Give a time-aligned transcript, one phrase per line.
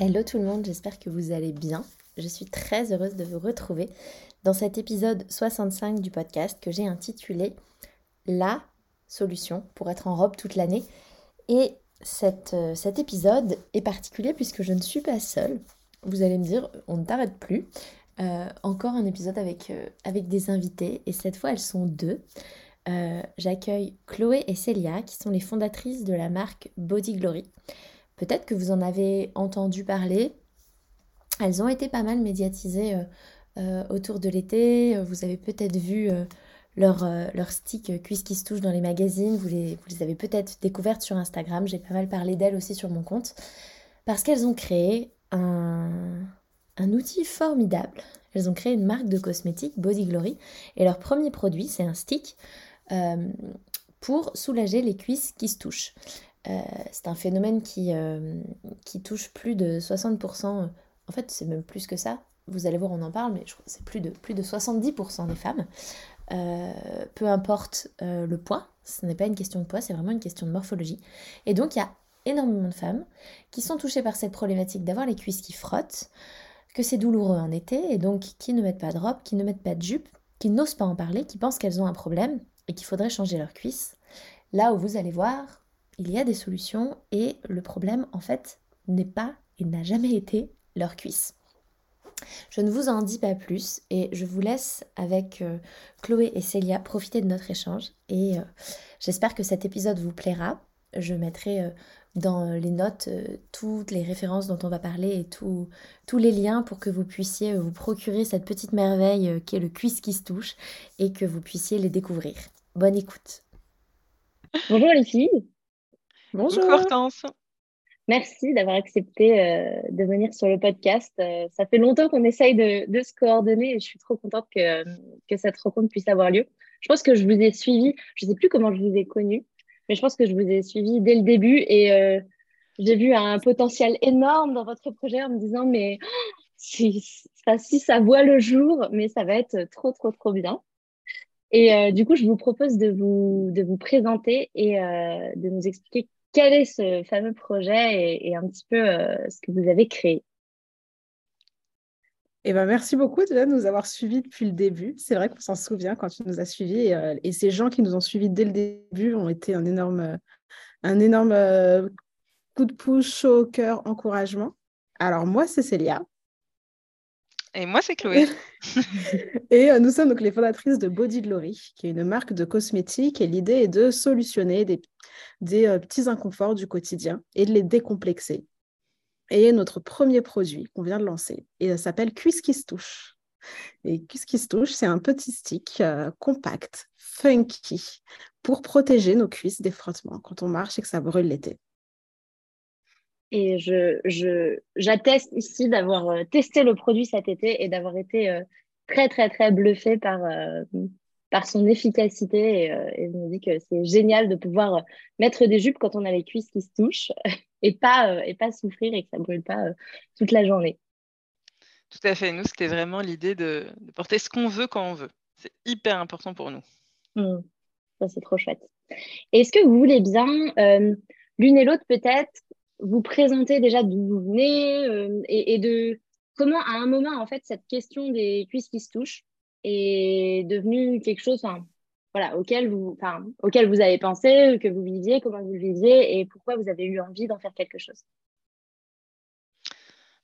[0.00, 1.84] Hello tout le monde, j'espère que vous allez bien.
[2.16, 3.88] Je suis très heureuse de vous retrouver
[4.44, 7.56] dans cet épisode 65 du podcast que j'ai intitulé
[8.24, 8.62] La
[9.08, 10.84] solution pour être en robe toute l'année.
[11.48, 11.72] Et
[12.22, 15.58] euh, cet épisode est particulier puisque je ne suis pas seule.
[16.04, 17.66] Vous allez me dire, on ne t'arrête plus.
[18.20, 22.22] Euh, encore un épisode avec, euh, avec des invités et cette fois elles sont deux.
[23.36, 27.44] J'accueille Chloé et Célia qui sont les fondatrices de la marque Body Glory.
[28.18, 30.32] Peut-être que vous en avez entendu parler.
[31.40, 33.04] Elles ont été pas mal médiatisées euh,
[33.58, 35.00] euh, autour de l'été.
[35.04, 36.24] Vous avez peut-être vu euh,
[36.76, 39.36] leur, leur stick cuisse qui se touche dans les magazines.
[39.36, 41.66] Vous les, avez peut-être découvertes sur Instagram.
[41.66, 43.34] J'ai pas mal parlé d'elles aussi sur mon compte.
[44.04, 45.90] Parce qu'elles ont créé un,
[46.76, 48.02] un outil formidable.
[48.34, 50.38] Elles ont créé une marque de cosmétiques, Body Glory.
[50.76, 52.36] Et leur premier produit, c'est un stick
[54.00, 55.94] pour soulager les cuisses qui se touchent.
[56.48, 56.60] Euh,
[56.92, 58.40] c'est un phénomène qui, euh,
[59.04, 63.02] touche plus de 60%, en fait c'est même plus que ça, vous allez voir on
[63.02, 65.66] en parle, mais je crois que c'est plus de, plus de 70% des femmes.
[66.32, 66.72] Euh,
[67.14, 70.46] peu importe le poids, ce n'est pas une question de poids, c'est vraiment une question
[70.46, 71.00] de morphologie.
[71.46, 71.90] Et donc il y a
[72.24, 73.04] énormément de femmes
[73.50, 76.10] qui sont touchées par cette problématique d'avoir les cuisses qui frottent,
[76.74, 79.44] que c'est douloureux en été, et donc qui ne mettent pas de robe, qui ne
[79.44, 82.40] mettent pas de jupe, qui n'osent pas en parler, qui pensent qu'elles ont un problème
[82.68, 83.96] et qu'il faudrait changer leurs cuisses.
[84.52, 85.62] Là où vous allez voir,
[85.98, 90.14] il y a des solutions et le problème en fait n'est pas et n'a jamais
[90.14, 91.34] été leur cuisse.
[92.50, 95.58] Je ne vous en dis pas plus et je vous laisse avec euh,
[96.02, 98.42] Chloé et Célia profiter de notre échange et euh,
[99.00, 100.60] j'espère que cet épisode vous plaira.
[100.96, 101.70] Je mettrai euh,
[102.14, 103.08] dans les notes
[103.52, 105.68] toutes les références dont on va parler et tous
[106.14, 110.00] les liens pour que vous puissiez vous procurer cette petite merveille qui est le cuisse
[110.00, 110.56] qui se touche
[110.98, 112.34] et que vous puissiez les découvrir.
[112.74, 113.44] Bonne écoute.
[114.68, 115.48] Bonjour les filles.
[116.34, 116.64] Bonjour.
[116.64, 117.24] Hortense.
[118.06, 121.12] Merci d'avoir accepté euh, de venir sur le podcast.
[121.20, 124.84] Euh, ça fait longtemps qu'on essaye de, se coordonner et je suis trop contente que,
[125.28, 126.46] que, cette rencontre puisse avoir lieu.
[126.80, 129.06] Je pense que je vous ai suivi, je ne sais plus comment je vous ai
[129.06, 129.44] connu,
[129.88, 132.20] mais je pense que je vous ai suivi dès le début et euh,
[132.78, 135.98] j'ai vu un potentiel énorme dans votre projet en me disant mais
[136.56, 137.06] si,
[137.46, 140.60] ça, si ça voit le jour, mais ça va être trop, trop, trop bien.
[141.50, 146.06] Et du coup, je vous propose de vous, de vous présenter et de nous expliquer
[146.32, 150.24] quel est ce fameux projet et, un petit peu euh, ce que vous avez créé
[152.44, 154.94] eh ben, merci beaucoup de nous avoir suivis depuis le début.
[154.96, 156.94] C'est vrai qu'on s'en souvient quand tu nous as suivis.
[156.94, 160.18] Euh, et, ces gens qui nous ont suivis dès le début ont été un énorme,
[160.82, 161.88] un énorme euh,
[162.54, 164.54] coup de pouce, chaud au cœur, encouragement.
[164.98, 166.02] Alors moi, c'est Célia.
[167.54, 168.26] Et moi, c'est Chloé.
[169.50, 173.20] et nous sommes donc les fondatrices de Body Glory, qui est une marque de cosmétiques.
[173.20, 178.44] Et l'idée est de solutionner des euh, petits inconforts du quotidien et de les décomplexer.
[179.30, 183.16] Et notre premier produit qu'on vient de lancer, et ça s'appelle Cuisse qui se touche.
[183.84, 188.02] Et Cuisse qui se touche, c'est un petit stick euh, compact, funky,
[188.42, 191.58] pour protéger nos cuisses des frottements quand on marche et que ça brûle l'été.
[193.30, 198.40] Et je, j'atteste ici d'avoir euh, testé le produit cet été et d'avoir été
[198.86, 200.20] très, très, très bluffée par,
[201.30, 202.72] par son efficacité.
[202.72, 204.80] Euh, et, je me dis que c'est génial de pouvoir euh,
[205.18, 207.12] mettre des jupes quand on a les cuisses qui se touchent
[207.62, 209.72] et pas, euh, et pas souffrir et que ça ne brûle pas
[210.16, 210.78] toute la journée.
[211.90, 212.32] Tout à fait.
[212.32, 215.10] Nous, c'était vraiment l'idée de, porter ce qu'on veut quand on veut.
[215.36, 216.62] C'est hyper important pour nous.
[217.16, 217.38] Mmh.
[217.98, 218.62] Ça, c'est trop chouette.
[219.32, 220.26] Est-ce que vous voulez bien,
[221.38, 222.32] l'une et l'autre peut-être,
[222.80, 224.84] vous présenter déjà d'où vous venez
[225.28, 226.00] et, et, de
[226.36, 229.24] comment, à un moment, en fait, cette question des cuisses qui se touchent,
[229.64, 231.42] est devenu quelque chose
[232.14, 232.96] voilà, auquel, vous,
[233.42, 237.00] auquel vous avez pensé, que vous viviez, comment vous viviez et pourquoi vous avez eu
[237.00, 238.04] envie d'en faire quelque chose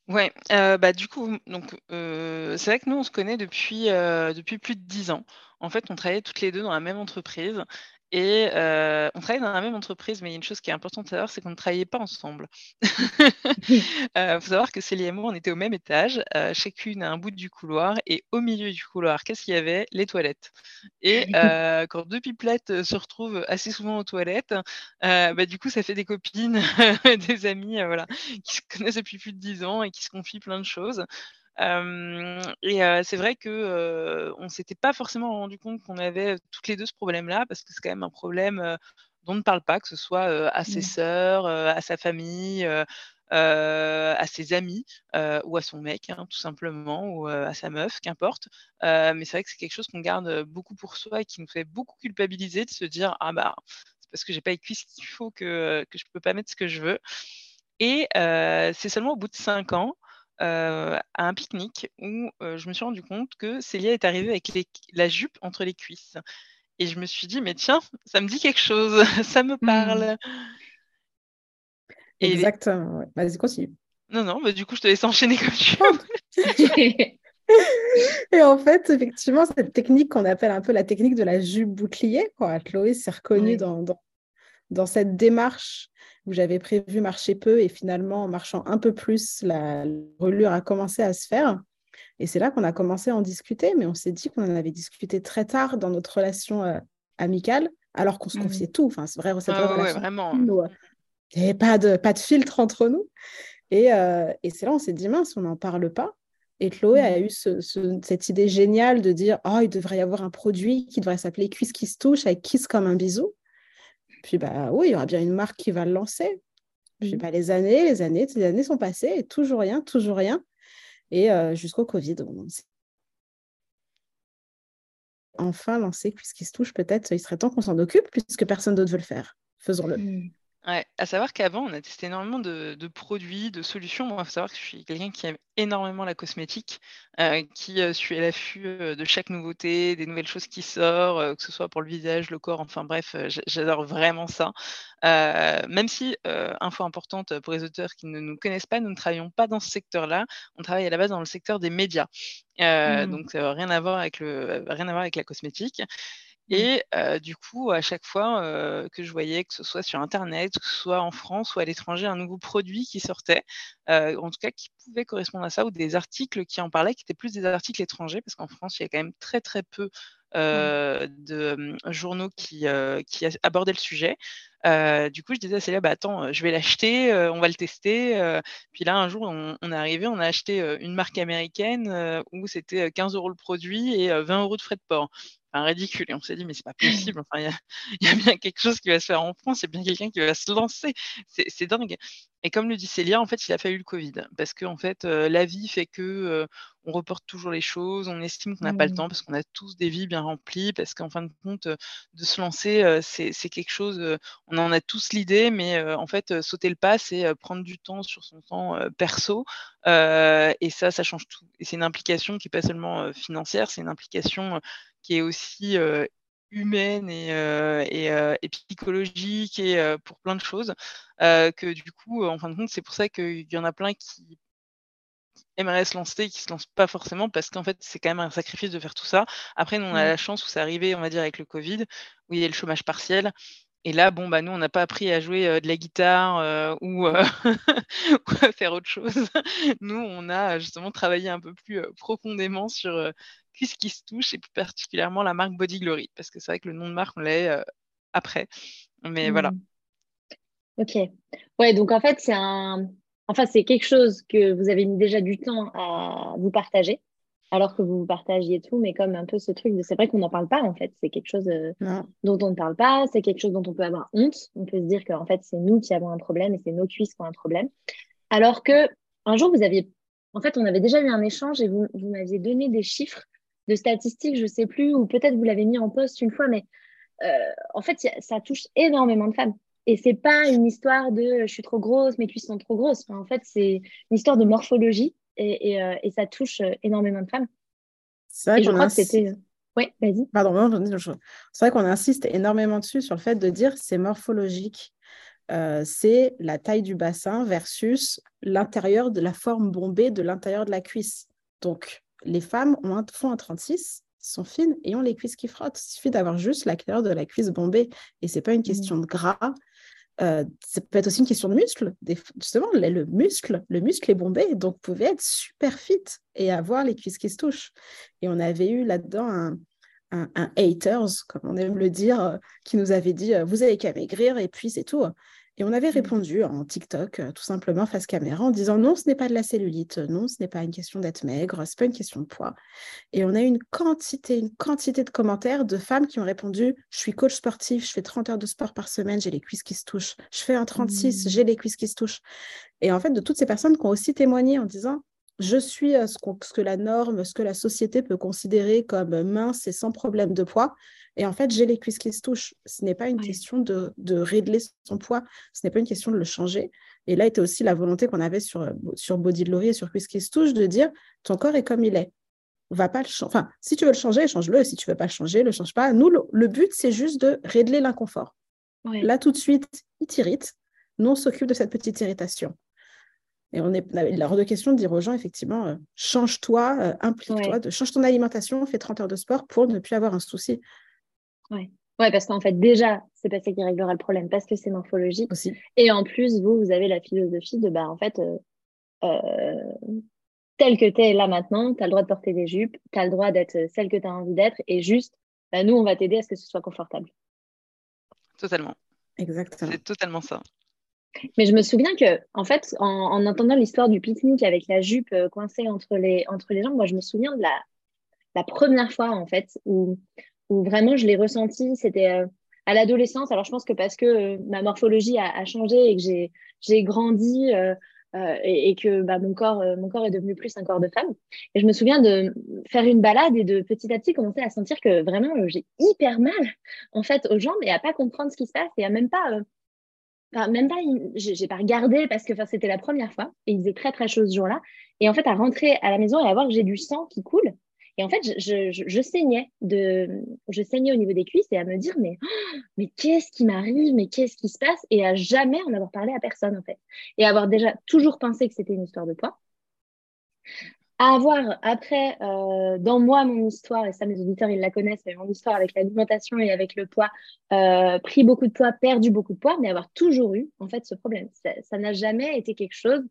[0.08, 4.76] Ouais, bah, du coup, donc, c'est vrai que nous, on se connaît depuis, depuis plus
[4.76, 5.24] de 10 ans.
[5.64, 7.64] En fait, on travaillait toutes les deux dans la même entreprise
[8.12, 10.74] et on travaillait dans la même entreprise, mais il y a une chose qui est
[10.74, 12.46] importante à savoir, c'est qu'on ne travaillait pas ensemble.
[12.82, 12.90] Il
[14.40, 16.22] faut savoir que Célie et moi, on était au même étage,
[16.52, 19.86] chacune à un bout du couloir et au milieu du couloir, qu'est-ce qu'il y avait?
[19.90, 20.52] Les toilettes
[21.02, 21.26] et
[21.90, 24.54] quand 2 pipelettes, se retrouvent assez souvent aux toilettes,
[25.00, 26.60] bah, du coup, ça fait des copines,
[27.28, 28.06] des amis, voilà,
[28.44, 31.04] qui se connaissent depuis plus de 10 ans et qui se confient plein de choses
[31.58, 36.86] et c'est vrai que on s'était pas forcément rendu compte qu'on avait toutes les deux
[36.86, 38.78] ce problème-là, parce que c'est quand même un problème
[39.24, 40.82] dont on ne parle pas, que ce soit à ses mmh.
[40.82, 42.66] sœurs, à sa famille,
[43.30, 44.84] à ses amis
[45.44, 48.48] ou à son mec, hein, tout simplement, ou à sa meuf, qu'importe.
[48.82, 51.48] mais c'est vrai que c'est quelque chose qu'on garde beaucoup pour soi et qui nous
[51.48, 53.54] fait beaucoup culpabiliser de se dire ah bah
[54.00, 56.50] c'est parce que j'ai pas les cuisses qu'il faut que que je peux pas mettre
[56.50, 56.98] ce que je veux.
[57.80, 59.96] Et c'est seulement au bout de cinq ans
[60.38, 64.50] à un pique-nique où je me suis rendu compte que Célia est arrivée avec
[64.92, 66.16] la jupe entre les cuisses.
[66.78, 69.58] Et je me suis dit, mais tiens, ça me dit quelque chose, ça me mmh.
[69.58, 70.16] parle.
[72.20, 73.72] Exactement, vas-y, continue.
[74.10, 75.98] Non, non, bah, du coup, je te laisse enchaîner comme tu veux.
[78.32, 81.70] et en fait, effectivement, cette technique qu'on appelle un peu la technique de la jupe
[81.70, 82.60] bouclier, quoi.
[82.60, 83.84] Chloé s'est reconnue dans,
[84.70, 85.90] dans cette démarche
[86.26, 89.84] où j'avais prévu marcher peu et finalement, en marchant un peu plus, la
[90.18, 91.60] relure a commencé à se faire.
[92.18, 94.56] Et c'est là qu'on a commencé à en discuter, mais on s'est dit qu'on en
[94.56, 96.78] avait discuté très tard dans notre relation euh,
[97.18, 98.42] amicale, alors qu'on se mmh.
[98.42, 98.86] confiait tout.
[98.86, 100.00] Enfin, c'est vrai, cette ah relation.
[100.00, 100.34] vraiment.
[100.34, 100.68] Euh,
[101.34, 103.08] il n'y avait pas de, pas de filtre entre nous.
[103.70, 106.14] Et, euh, et c'est là on s'est dit, mince, on n'en parle pas.
[106.60, 107.24] Et Chloé a mmh.
[107.24, 111.18] eu cette idée géniale de dire, oh, il devrait y avoir un produit qui devrait
[111.18, 113.34] s'appeler Cuisse qui se touche avec Kiss comme un bisou.
[114.24, 116.40] Puis, bah oui, il y aura bien une marque qui va le lancer.
[116.98, 117.18] Puis, mmh.
[117.18, 120.42] bah, les années, les années, les années sont passées et toujours rien, toujours rien.
[121.10, 122.46] Et euh, jusqu'au Covid, on
[125.36, 128.92] enfin lancé puisqu'il se touche, peut-être il serait temps qu'on s'en occupe puisque personne d'autre
[128.92, 129.36] veut le faire.
[129.58, 129.98] Faisons-le.
[129.98, 130.30] Mmh.
[130.66, 134.06] Ouais, à savoir qu'avant, on a testé énormément de, produits, de solutions.
[134.06, 136.80] Moi, il faut savoir que je suis quelqu'un qui aime énormément la cosmétique,
[137.20, 141.36] euh, qui euh, suit à l'affût euh, de chaque nouveauté, des nouvelles choses qui sortent,
[141.36, 143.14] que ce soit pour le visage, le corps, enfin bref,
[143.46, 144.52] j'adore vraiment ça.
[145.02, 149.30] même si, info importante pour les auteurs qui ne nous connaissent pas, nous ne travaillons
[149.30, 150.24] pas dans ce secteur-là.
[150.56, 152.06] On travaille à la base dans le secteur des médias.
[152.58, 153.10] Mmh.
[153.10, 155.82] Donc, rien à voir avec le, rien à voir avec la cosmétique.
[156.48, 156.54] Mmh.
[156.54, 156.84] Et
[157.20, 158.42] du coup, à chaque fois
[158.92, 161.64] que je voyais, que ce soit sur Internet, que ce soit en France ou à
[161.64, 163.42] l'étranger, un nouveau produit qui sortait,
[163.88, 167.04] en tout cas qui pouvait correspondre à ça, ou des articles qui en parlaient, qui
[167.04, 169.62] étaient plus des articles étrangers, parce qu'en France, il y a quand même très très
[169.62, 169.90] peu
[170.34, 172.66] de mmh, journaux qui,
[173.06, 174.16] qui abordaient le sujet.
[175.10, 178.40] Du coup, je disais à Célia, bah, attends, je vais l'acheter, on va le tester.
[178.72, 182.46] puis là, un jour, on, on, est arrivé, on a acheté une marque américaine où
[182.46, 185.10] c'était 15 euros le produit et 20 euros de frais de port
[185.62, 186.06] ridicule.
[186.08, 187.20] Et on s'est dit, mais c'est pas possible.
[187.20, 187.50] Enfin,
[188.00, 189.70] il y, a bien quelque chose qui va se faire en France, il y a
[189.70, 190.92] bien quelqu'un qui va se lancer.
[191.28, 191.96] C'est dingue.
[192.42, 194.12] Et comme le dit Célia, en fait, il a fallu le Covid.
[194.36, 196.46] Parce que, en fait, euh, la vie fait que euh,
[196.84, 198.96] on reporte toujours les choses, on estime qu'on n'a pas le mmh.
[198.96, 201.76] temps parce qu'on a tous des vies bien remplies, parce qu'en fin de compte, euh,
[202.12, 204.18] de se lancer, c'est quelque chose,
[204.48, 208.02] on en a tous l'idée, mais en fait, sauter le pas, c'est prendre du temps
[208.02, 209.44] sur son temps perso.
[209.86, 211.46] et ça, ça change tout.
[211.60, 214.60] Et c'est une implication qui n'est pas seulement financière, c'est une implication
[215.02, 215.76] qui est aussi
[216.50, 217.28] humaine et,
[217.90, 220.74] et, psychologique et pour plein de choses,
[221.18, 223.94] que du coup, en fin de compte, c'est pour ça qu'il y en a plein
[223.94, 224.38] qui
[225.56, 228.20] aimeraient se lancer et qui se lancent pas forcément parce qu'en fait, c'est quand même
[228.20, 229.26] un sacrifice de faire tout ça.
[229.56, 230.08] Après, nous, on a mmh.
[230.08, 231.84] la chance où c'est arrivé, on va dire, avec le Covid,
[232.28, 233.32] où il y a le chômage partiel.
[233.84, 237.06] Et là, bon, bah, nous, on n'a pas appris à jouer de la guitare ou,
[237.06, 237.10] ou,
[238.40, 239.28] à faire autre chose.
[239.82, 243.12] Nous, on a justement travaillé un peu plus profondément sur
[243.62, 246.58] ce qui se touche, et plus particulièrement la marque Body Glory, parce que c'est vrai
[246.58, 247.64] que le nom de marque, on l'a euh,
[248.12, 248.48] après.
[249.02, 249.52] Mais voilà.
[249.52, 249.60] Mmh.
[250.78, 250.98] Ok.
[251.58, 252.34] Ouais, donc en fait, c'est
[253.46, 257.00] c'est quelque chose que vous avez mis déjà du temps à vous partager,
[257.50, 259.82] alors que vous vous partagiez tout, mais comme un peu ce truc de.
[259.82, 260.92] C'est vrai qu'on n'en parle pas, en fait.
[261.00, 261.72] C'est quelque chose euh,
[262.22, 264.50] dont on ne parle pas, c'est quelque chose dont on peut avoir honte.
[264.56, 266.86] On peut se dire qu'en fait, c'est nous qui avons un problème et c'est nos
[266.86, 267.68] cuisses qui ont un problème.
[268.30, 268.88] Alors que
[269.26, 269.90] un jour, vous aviez.
[270.32, 273.22] En fait, on avait déjà eu un échange et vous, vous m'aviez donné des chiffres
[273.68, 276.48] de statistiques, je ne sais plus, ou peut-être vous l'avez mis en poste une fois,
[276.48, 276.64] mais
[277.22, 277.28] euh,
[277.72, 279.54] en fait, ça touche énormément de femmes.
[279.86, 283.08] Et c'est pas une histoire de je suis trop grosse, mes cuisses sont trop grosses.
[283.10, 287.46] en fait, c'est une histoire de morphologie et, euh, ça touche euh, énormément de femmes.
[288.28, 289.32] C'est vrai je crois que c'était.
[289.76, 290.26] Oui, vas-y.
[290.26, 290.70] Pardon,
[291.52, 294.94] c'est vrai qu'on insiste énormément dessus sur le fait de dire c'est morphologique.
[295.48, 300.80] c'est la taille du bassin versus l'intérieur de la forme bombée de l'intérieur de la
[300.80, 301.26] cuisse.
[301.60, 305.48] Donc, les femmes ont un, font un 36, sont fines et ont les cuisses qui
[305.48, 305.80] frottent.
[305.80, 307.90] Il suffit d'avoir juste l'intérieur de la cuisse bombée.
[308.22, 308.64] Et ce n'est pas une mmh.
[308.64, 309.38] question de gras.
[310.18, 311.94] Ça peut être aussi une question de muscle.
[312.40, 316.04] justement, le, muscle, le muscle est bombé, donc vous pouvez être super fit
[316.34, 317.72] et avoir les cuisses qui se touchent.
[318.22, 319.58] Et on avait eu là-dedans un,
[320.12, 323.76] un, haters, comme on aime le dire, euh, qui nous avait dit euh, vous avez
[323.76, 325.04] qu'à maigrir et puis c'est tout.
[325.56, 325.94] Et on avait mmh.
[325.94, 329.34] répondu en TikTok, euh, tout simplement face caméra, en disant non, ce n'est pas de
[329.34, 332.26] la cellulite, non, ce n'est pas une question d'être maigre, c'est pas une question de
[332.26, 332.54] poids.
[333.12, 336.74] Et on a eu une quantité, une quantité de commentaires de femmes qui ont répondu
[336.90, 339.62] je suis coach sportif, je fais 30 heures de sport par semaine, j'ai les cuisses
[339.62, 340.16] qui se touchent.
[340.32, 341.28] Je fais un 36, mmh.
[341.28, 342.20] j'ai les cuisses qui se touchent.
[342.80, 345.02] Et en fait, de toutes ces personnes qui ont aussi témoigné en disant
[345.38, 346.16] je suis euh, ce,
[346.52, 350.42] que la norme, ce que la société peut considérer comme mince et sans problème de
[350.42, 350.74] poids.
[351.16, 352.54] Et en fait, j'ai les cuisses qui se touchent.
[352.66, 356.10] Ce n'est pas une question de, de, régler son poids, ce n'est pas une question
[356.10, 356.70] de le changer.
[357.06, 359.90] Et là était aussi la volonté qu'on avait sur, sur Body de Laurie et sur
[359.90, 360.90] Cuisses qui se touchent de dire
[361.22, 362.12] ton corps est comme il est.
[362.70, 363.26] On va pas le changer.
[363.26, 364.64] Enfin, si tu veux le changer, change-le.
[364.64, 365.92] Si tu veux pas le changer, le change pas.
[365.92, 368.34] Nous, le, but, c'est juste de régler l'inconfort.
[368.84, 369.66] Là, tout de suite,
[370.00, 370.54] il t'irrite.
[370.98, 372.54] Nous, on s'occupe de cette petite irritation.
[373.52, 377.70] Et on est la de question de dire aux gens, effectivement, euh, change-toi, euh, implique-toi,
[377.70, 380.60] change ton alimentation, fais 30 heures de sport pour ne plus avoir un souci.
[381.50, 384.56] Oui, ouais, parce qu'en fait, déjà, c'est pas ça qui réglera le problème, parce que
[384.56, 385.32] c'est morphologique.
[385.32, 385.54] Aussi.
[385.76, 389.72] Et en plus, vous, vous avez la philosophie de, bah, en fait, euh,
[390.56, 392.98] tel que tu es là maintenant, tu as le droit de porter des jupes, tu
[392.98, 395.14] as le droit d'être celle que tu as envie d'être, et juste,
[395.52, 397.08] bah, nous, on va t'aider à ce que ce soit confortable.
[398.38, 398.74] Totalement.
[399.16, 399.70] Exactement.
[399.70, 400.42] C'est totalement ça.
[401.38, 405.12] Mais je me souviens que, en fait, en, entendant l'histoire du pique-nique avec la jupe
[405.12, 407.56] euh, coincée entre les, entre les jambes, moi, je me souviens de la,
[408.34, 409.96] la première fois, en fait, où,
[410.48, 411.76] où vraiment je l'ai ressenti.
[411.76, 412.26] C'était euh,
[412.66, 413.30] à l'adolescence.
[413.32, 416.02] Alors, je pense que parce que euh, ma morphologie a, changé et que
[416.60, 417.52] j'ai grandi
[418.44, 421.12] et, que bah, mon, corps, mon corps est devenu plus un corps de femme.
[421.54, 422.32] Et je me souviens de
[422.68, 426.20] faire une balade et de petit à petit commencer à sentir que vraiment j'ai hyper
[426.20, 426.32] mal,
[426.92, 429.10] en fait, aux jambes et à pas comprendre ce qui se passe et à même
[429.10, 429.40] pas
[430.48, 430.76] même pas,
[431.14, 434.26] j'ai pas regardé parce que c'était la première fois et il faisait très très chaud
[434.26, 434.60] ce jour-là.
[435.00, 437.06] Et en fait, à rentrer à la maison et à voir que j'ai du sang
[437.06, 437.54] qui coule.
[437.96, 441.94] Et en fait, je, saignais je saignais au niveau des cuisses et à me dire
[441.98, 442.18] mais
[442.76, 444.86] mais qu'est-ce qui m'arrive, mais qu'est-ce qui se passe?
[444.90, 446.78] Et à jamais en avoir parlé à personne en fait
[447.18, 449.38] et avoir déjà toujours pensé que c'était une histoire de poids
[450.98, 455.02] à avoir après euh, dans moi mon histoire, et ça mes auditeurs ils la connaissent,
[455.06, 457.10] mais mon histoire avec l'alimentation et avec le poids,
[457.52, 460.86] euh, pris beaucoup de poids, perdu beaucoup de poids, mais avoir toujours eu en fait
[460.86, 461.28] ce problème.
[461.62, 463.02] Ça n'a jamais été quelque chose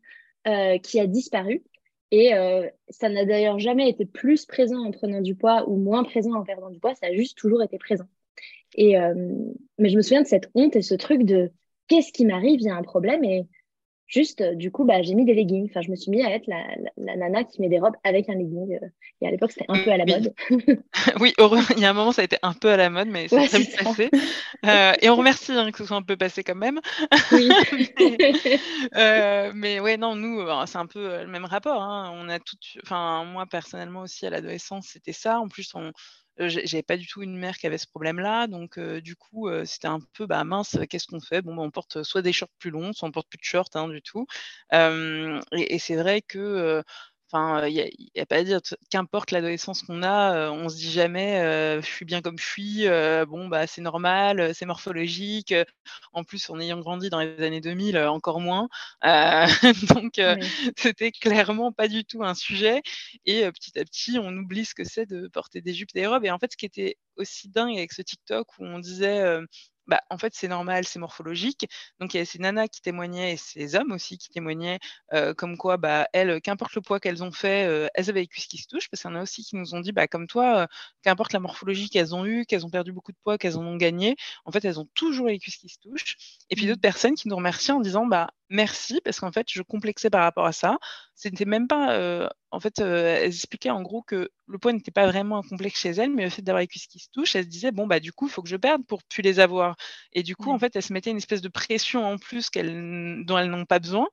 [0.46, 1.62] euh, qui a disparu.
[2.16, 2.32] Et
[2.90, 6.44] ça n'a d'ailleurs jamais été plus présent en prenant du poids ou moins présent en
[6.44, 8.06] perdant du poids, ça a juste toujours été présent.
[8.76, 8.94] Et,
[9.78, 11.50] mais je me souviens de cette honte et ce truc de
[11.88, 13.24] qu'est-ce qui m'arrive, il y a un problème
[14.14, 15.68] Juste, euh, du coup, bah, j'ai mis des leggings.
[15.68, 18.34] Enfin, je me suis mis à être la, nana qui met des robes avec un
[18.34, 18.78] legging.
[18.80, 18.86] Euh,
[19.20, 20.32] et à l'époque, c'était un peu à la mode.
[21.20, 21.58] oui, heureux.
[21.76, 23.48] il y a un moment, ça a été un peu à la mode, mais c'est
[23.48, 24.10] très vite passé.
[24.64, 26.80] Euh, et on remercie hein, que ce soit un peu passé quand même.
[27.32, 27.48] Oui.
[29.54, 31.82] mais, ouais, non, nous, c'est un peu le même rapport.
[31.82, 32.12] Hein.
[32.14, 32.56] On a tout.
[32.84, 35.40] Enfin, moi, personnellement aussi, à l'adolescence, c'était ça.
[35.40, 35.90] En plus, on
[36.38, 40.00] j'avais pas du tout une mère qui avait ce problème-là, donc du coup, c'était un
[40.14, 41.42] peu, bah mince, qu'est-ce qu'on fait?
[41.42, 43.68] Bon, bah, on porte soit des shorts plus longs, soit on porte plus de shorts
[43.74, 44.26] hein, du tout.
[44.72, 46.82] et, c'est vrai que
[47.34, 48.60] Enfin, il n'y a, pas à dire,
[48.90, 51.40] qu'importe l'adolescence qu'on a, on se dit jamais
[51.82, 52.86] je suis bien comme je suis,
[53.26, 55.52] bon, bah, c'est normal, c'est morphologique.
[56.12, 58.68] En plus, en ayant grandi dans les années 2000, encore moins.
[59.02, 60.20] donc,
[60.76, 62.82] c'était clairement pas du tout un sujet.
[63.26, 66.24] Et petit à petit, on oublie ce que c'est de porter des jupes, des robes.
[66.24, 69.40] Et en fait, ce qui était aussi dingue avec ce TikTok où on disait
[69.86, 71.66] bah, en fait, c'est normal, c'est morphologique.
[72.00, 74.78] Donc, il y a ces nanas qui témoignaient et ces hommes aussi qui témoignaient
[75.36, 78.58] comme quoi, bah, elles, qu'importe le poids qu'elles ont fait, elles avaient les cuisses qui
[78.58, 78.88] se touchent.
[78.90, 80.68] Parce qu'il y en a aussi qui nous ont dit, bah, comme toi,
[81.02, 83.76] qu'importe la morphologie qu'elles ont eue, qu'elles ont perdu beaucoup de poids, qu'elles en ont
[83.76, 86.16] gagné, en fait, elles ont toujours les cuisses qui se touchent.
[86.50, 86.68] Et puis, mmh.
[86.70, 90.22] d'autres personnes qui nous remercient en disant, bah, merci, parce qu'en fait, je complexais par
[90.22, 90.78] rapport à ça.
[91.14, 92.30] C'était même pas.
[92.50, 95.90] en fait, elles expliquaient en gros que le poids n'était pas vraiment un complexe chez
[95.90, 98.00] elles, mais le fait d'avoir les cuisses qui se touchent, elles se disaient, bon, bah,
[98.00, 99.76] du coup, il faut que je perde pour plus les avoir.
[100.12, 103.38] Et du coup, en fait, elles se mettaient une espèce de pression en plus dont
[103.38, 104.08] elles n'ont pas besoin.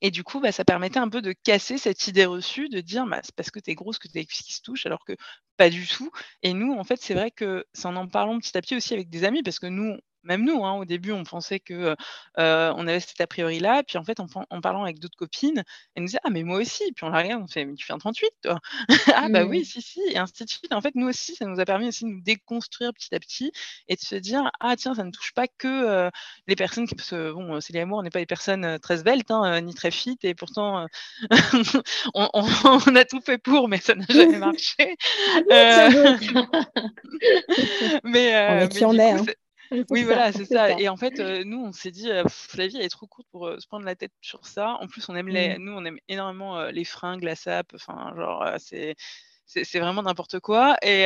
[0.00, 3.06] Et du coup, bah, ça permettait un peu de casser cette idée reçue de dire
[3.06, 4.86] bah, c'est parce que tu es grosse que tu as les cuisses qui se touchent,
[4.86, 5.14] alors que
[5.56, 6.10] pas du tout.
[6.42, 8.94] Et nous, en fait, c'est vrai que c'est en en parlant petit à petit aussi
[8.94, 11.94] avec des amis, parce que nous, même nous, hein, au début, on pensait que
[12.36, 13.82] on avait cet a priori-là.
[13.82, 15.62] Puis en fait, en, parlant avec d'autres copines,
[15.94, 16.92] elles nous disaient Ah, mais moi aussi.
[16.92, 18.58] Puis on la regarde, on fait Mais tu fais un 38, toi?
[19.14, 19.64] Ah, bah oui, mmh.
[19.64, 20.00] si, si.
[20.10, 20.72] Et ainsi de suite.
[20.72, 23.52] En fait, nous aussi, ça nous a permis aussi de nous déconstruire petit à petit
[23.88, 26.10] et de se dire Ah, tiens, ça ne touche pas que
[26.46, 26.94] les personnes qui.
[26.94, 29.74] Parce que, bon, c'est les amours, on n'est pas des personnes très sveltes, hein, ni
[29.74, 30.18] très fit.
[30.22, 30.86] Et pourtant,
[32.14, 34.96] on, a tout fait pour, mais ça n'a jamais marché.
[38.04, 39.16] Mais, euh, qui on est.
[39.90, 40.70] Oui, voilà, c'est ça.
[40.78, 43.66] Et en fait, nous, on s'est dit, la vie, elle est trop courte pour se
[43.66, 44.76] prendre la tête sur ça.
[44.80, 47.72] En plus, on aime les, nous, on aime énormément les fringues, la sape.
[47.74, 48.94] Enfin, genre, c'est
[49.46, 50.76] c'est vraiment n'importe quoi.
[50.82, 51.04] Et,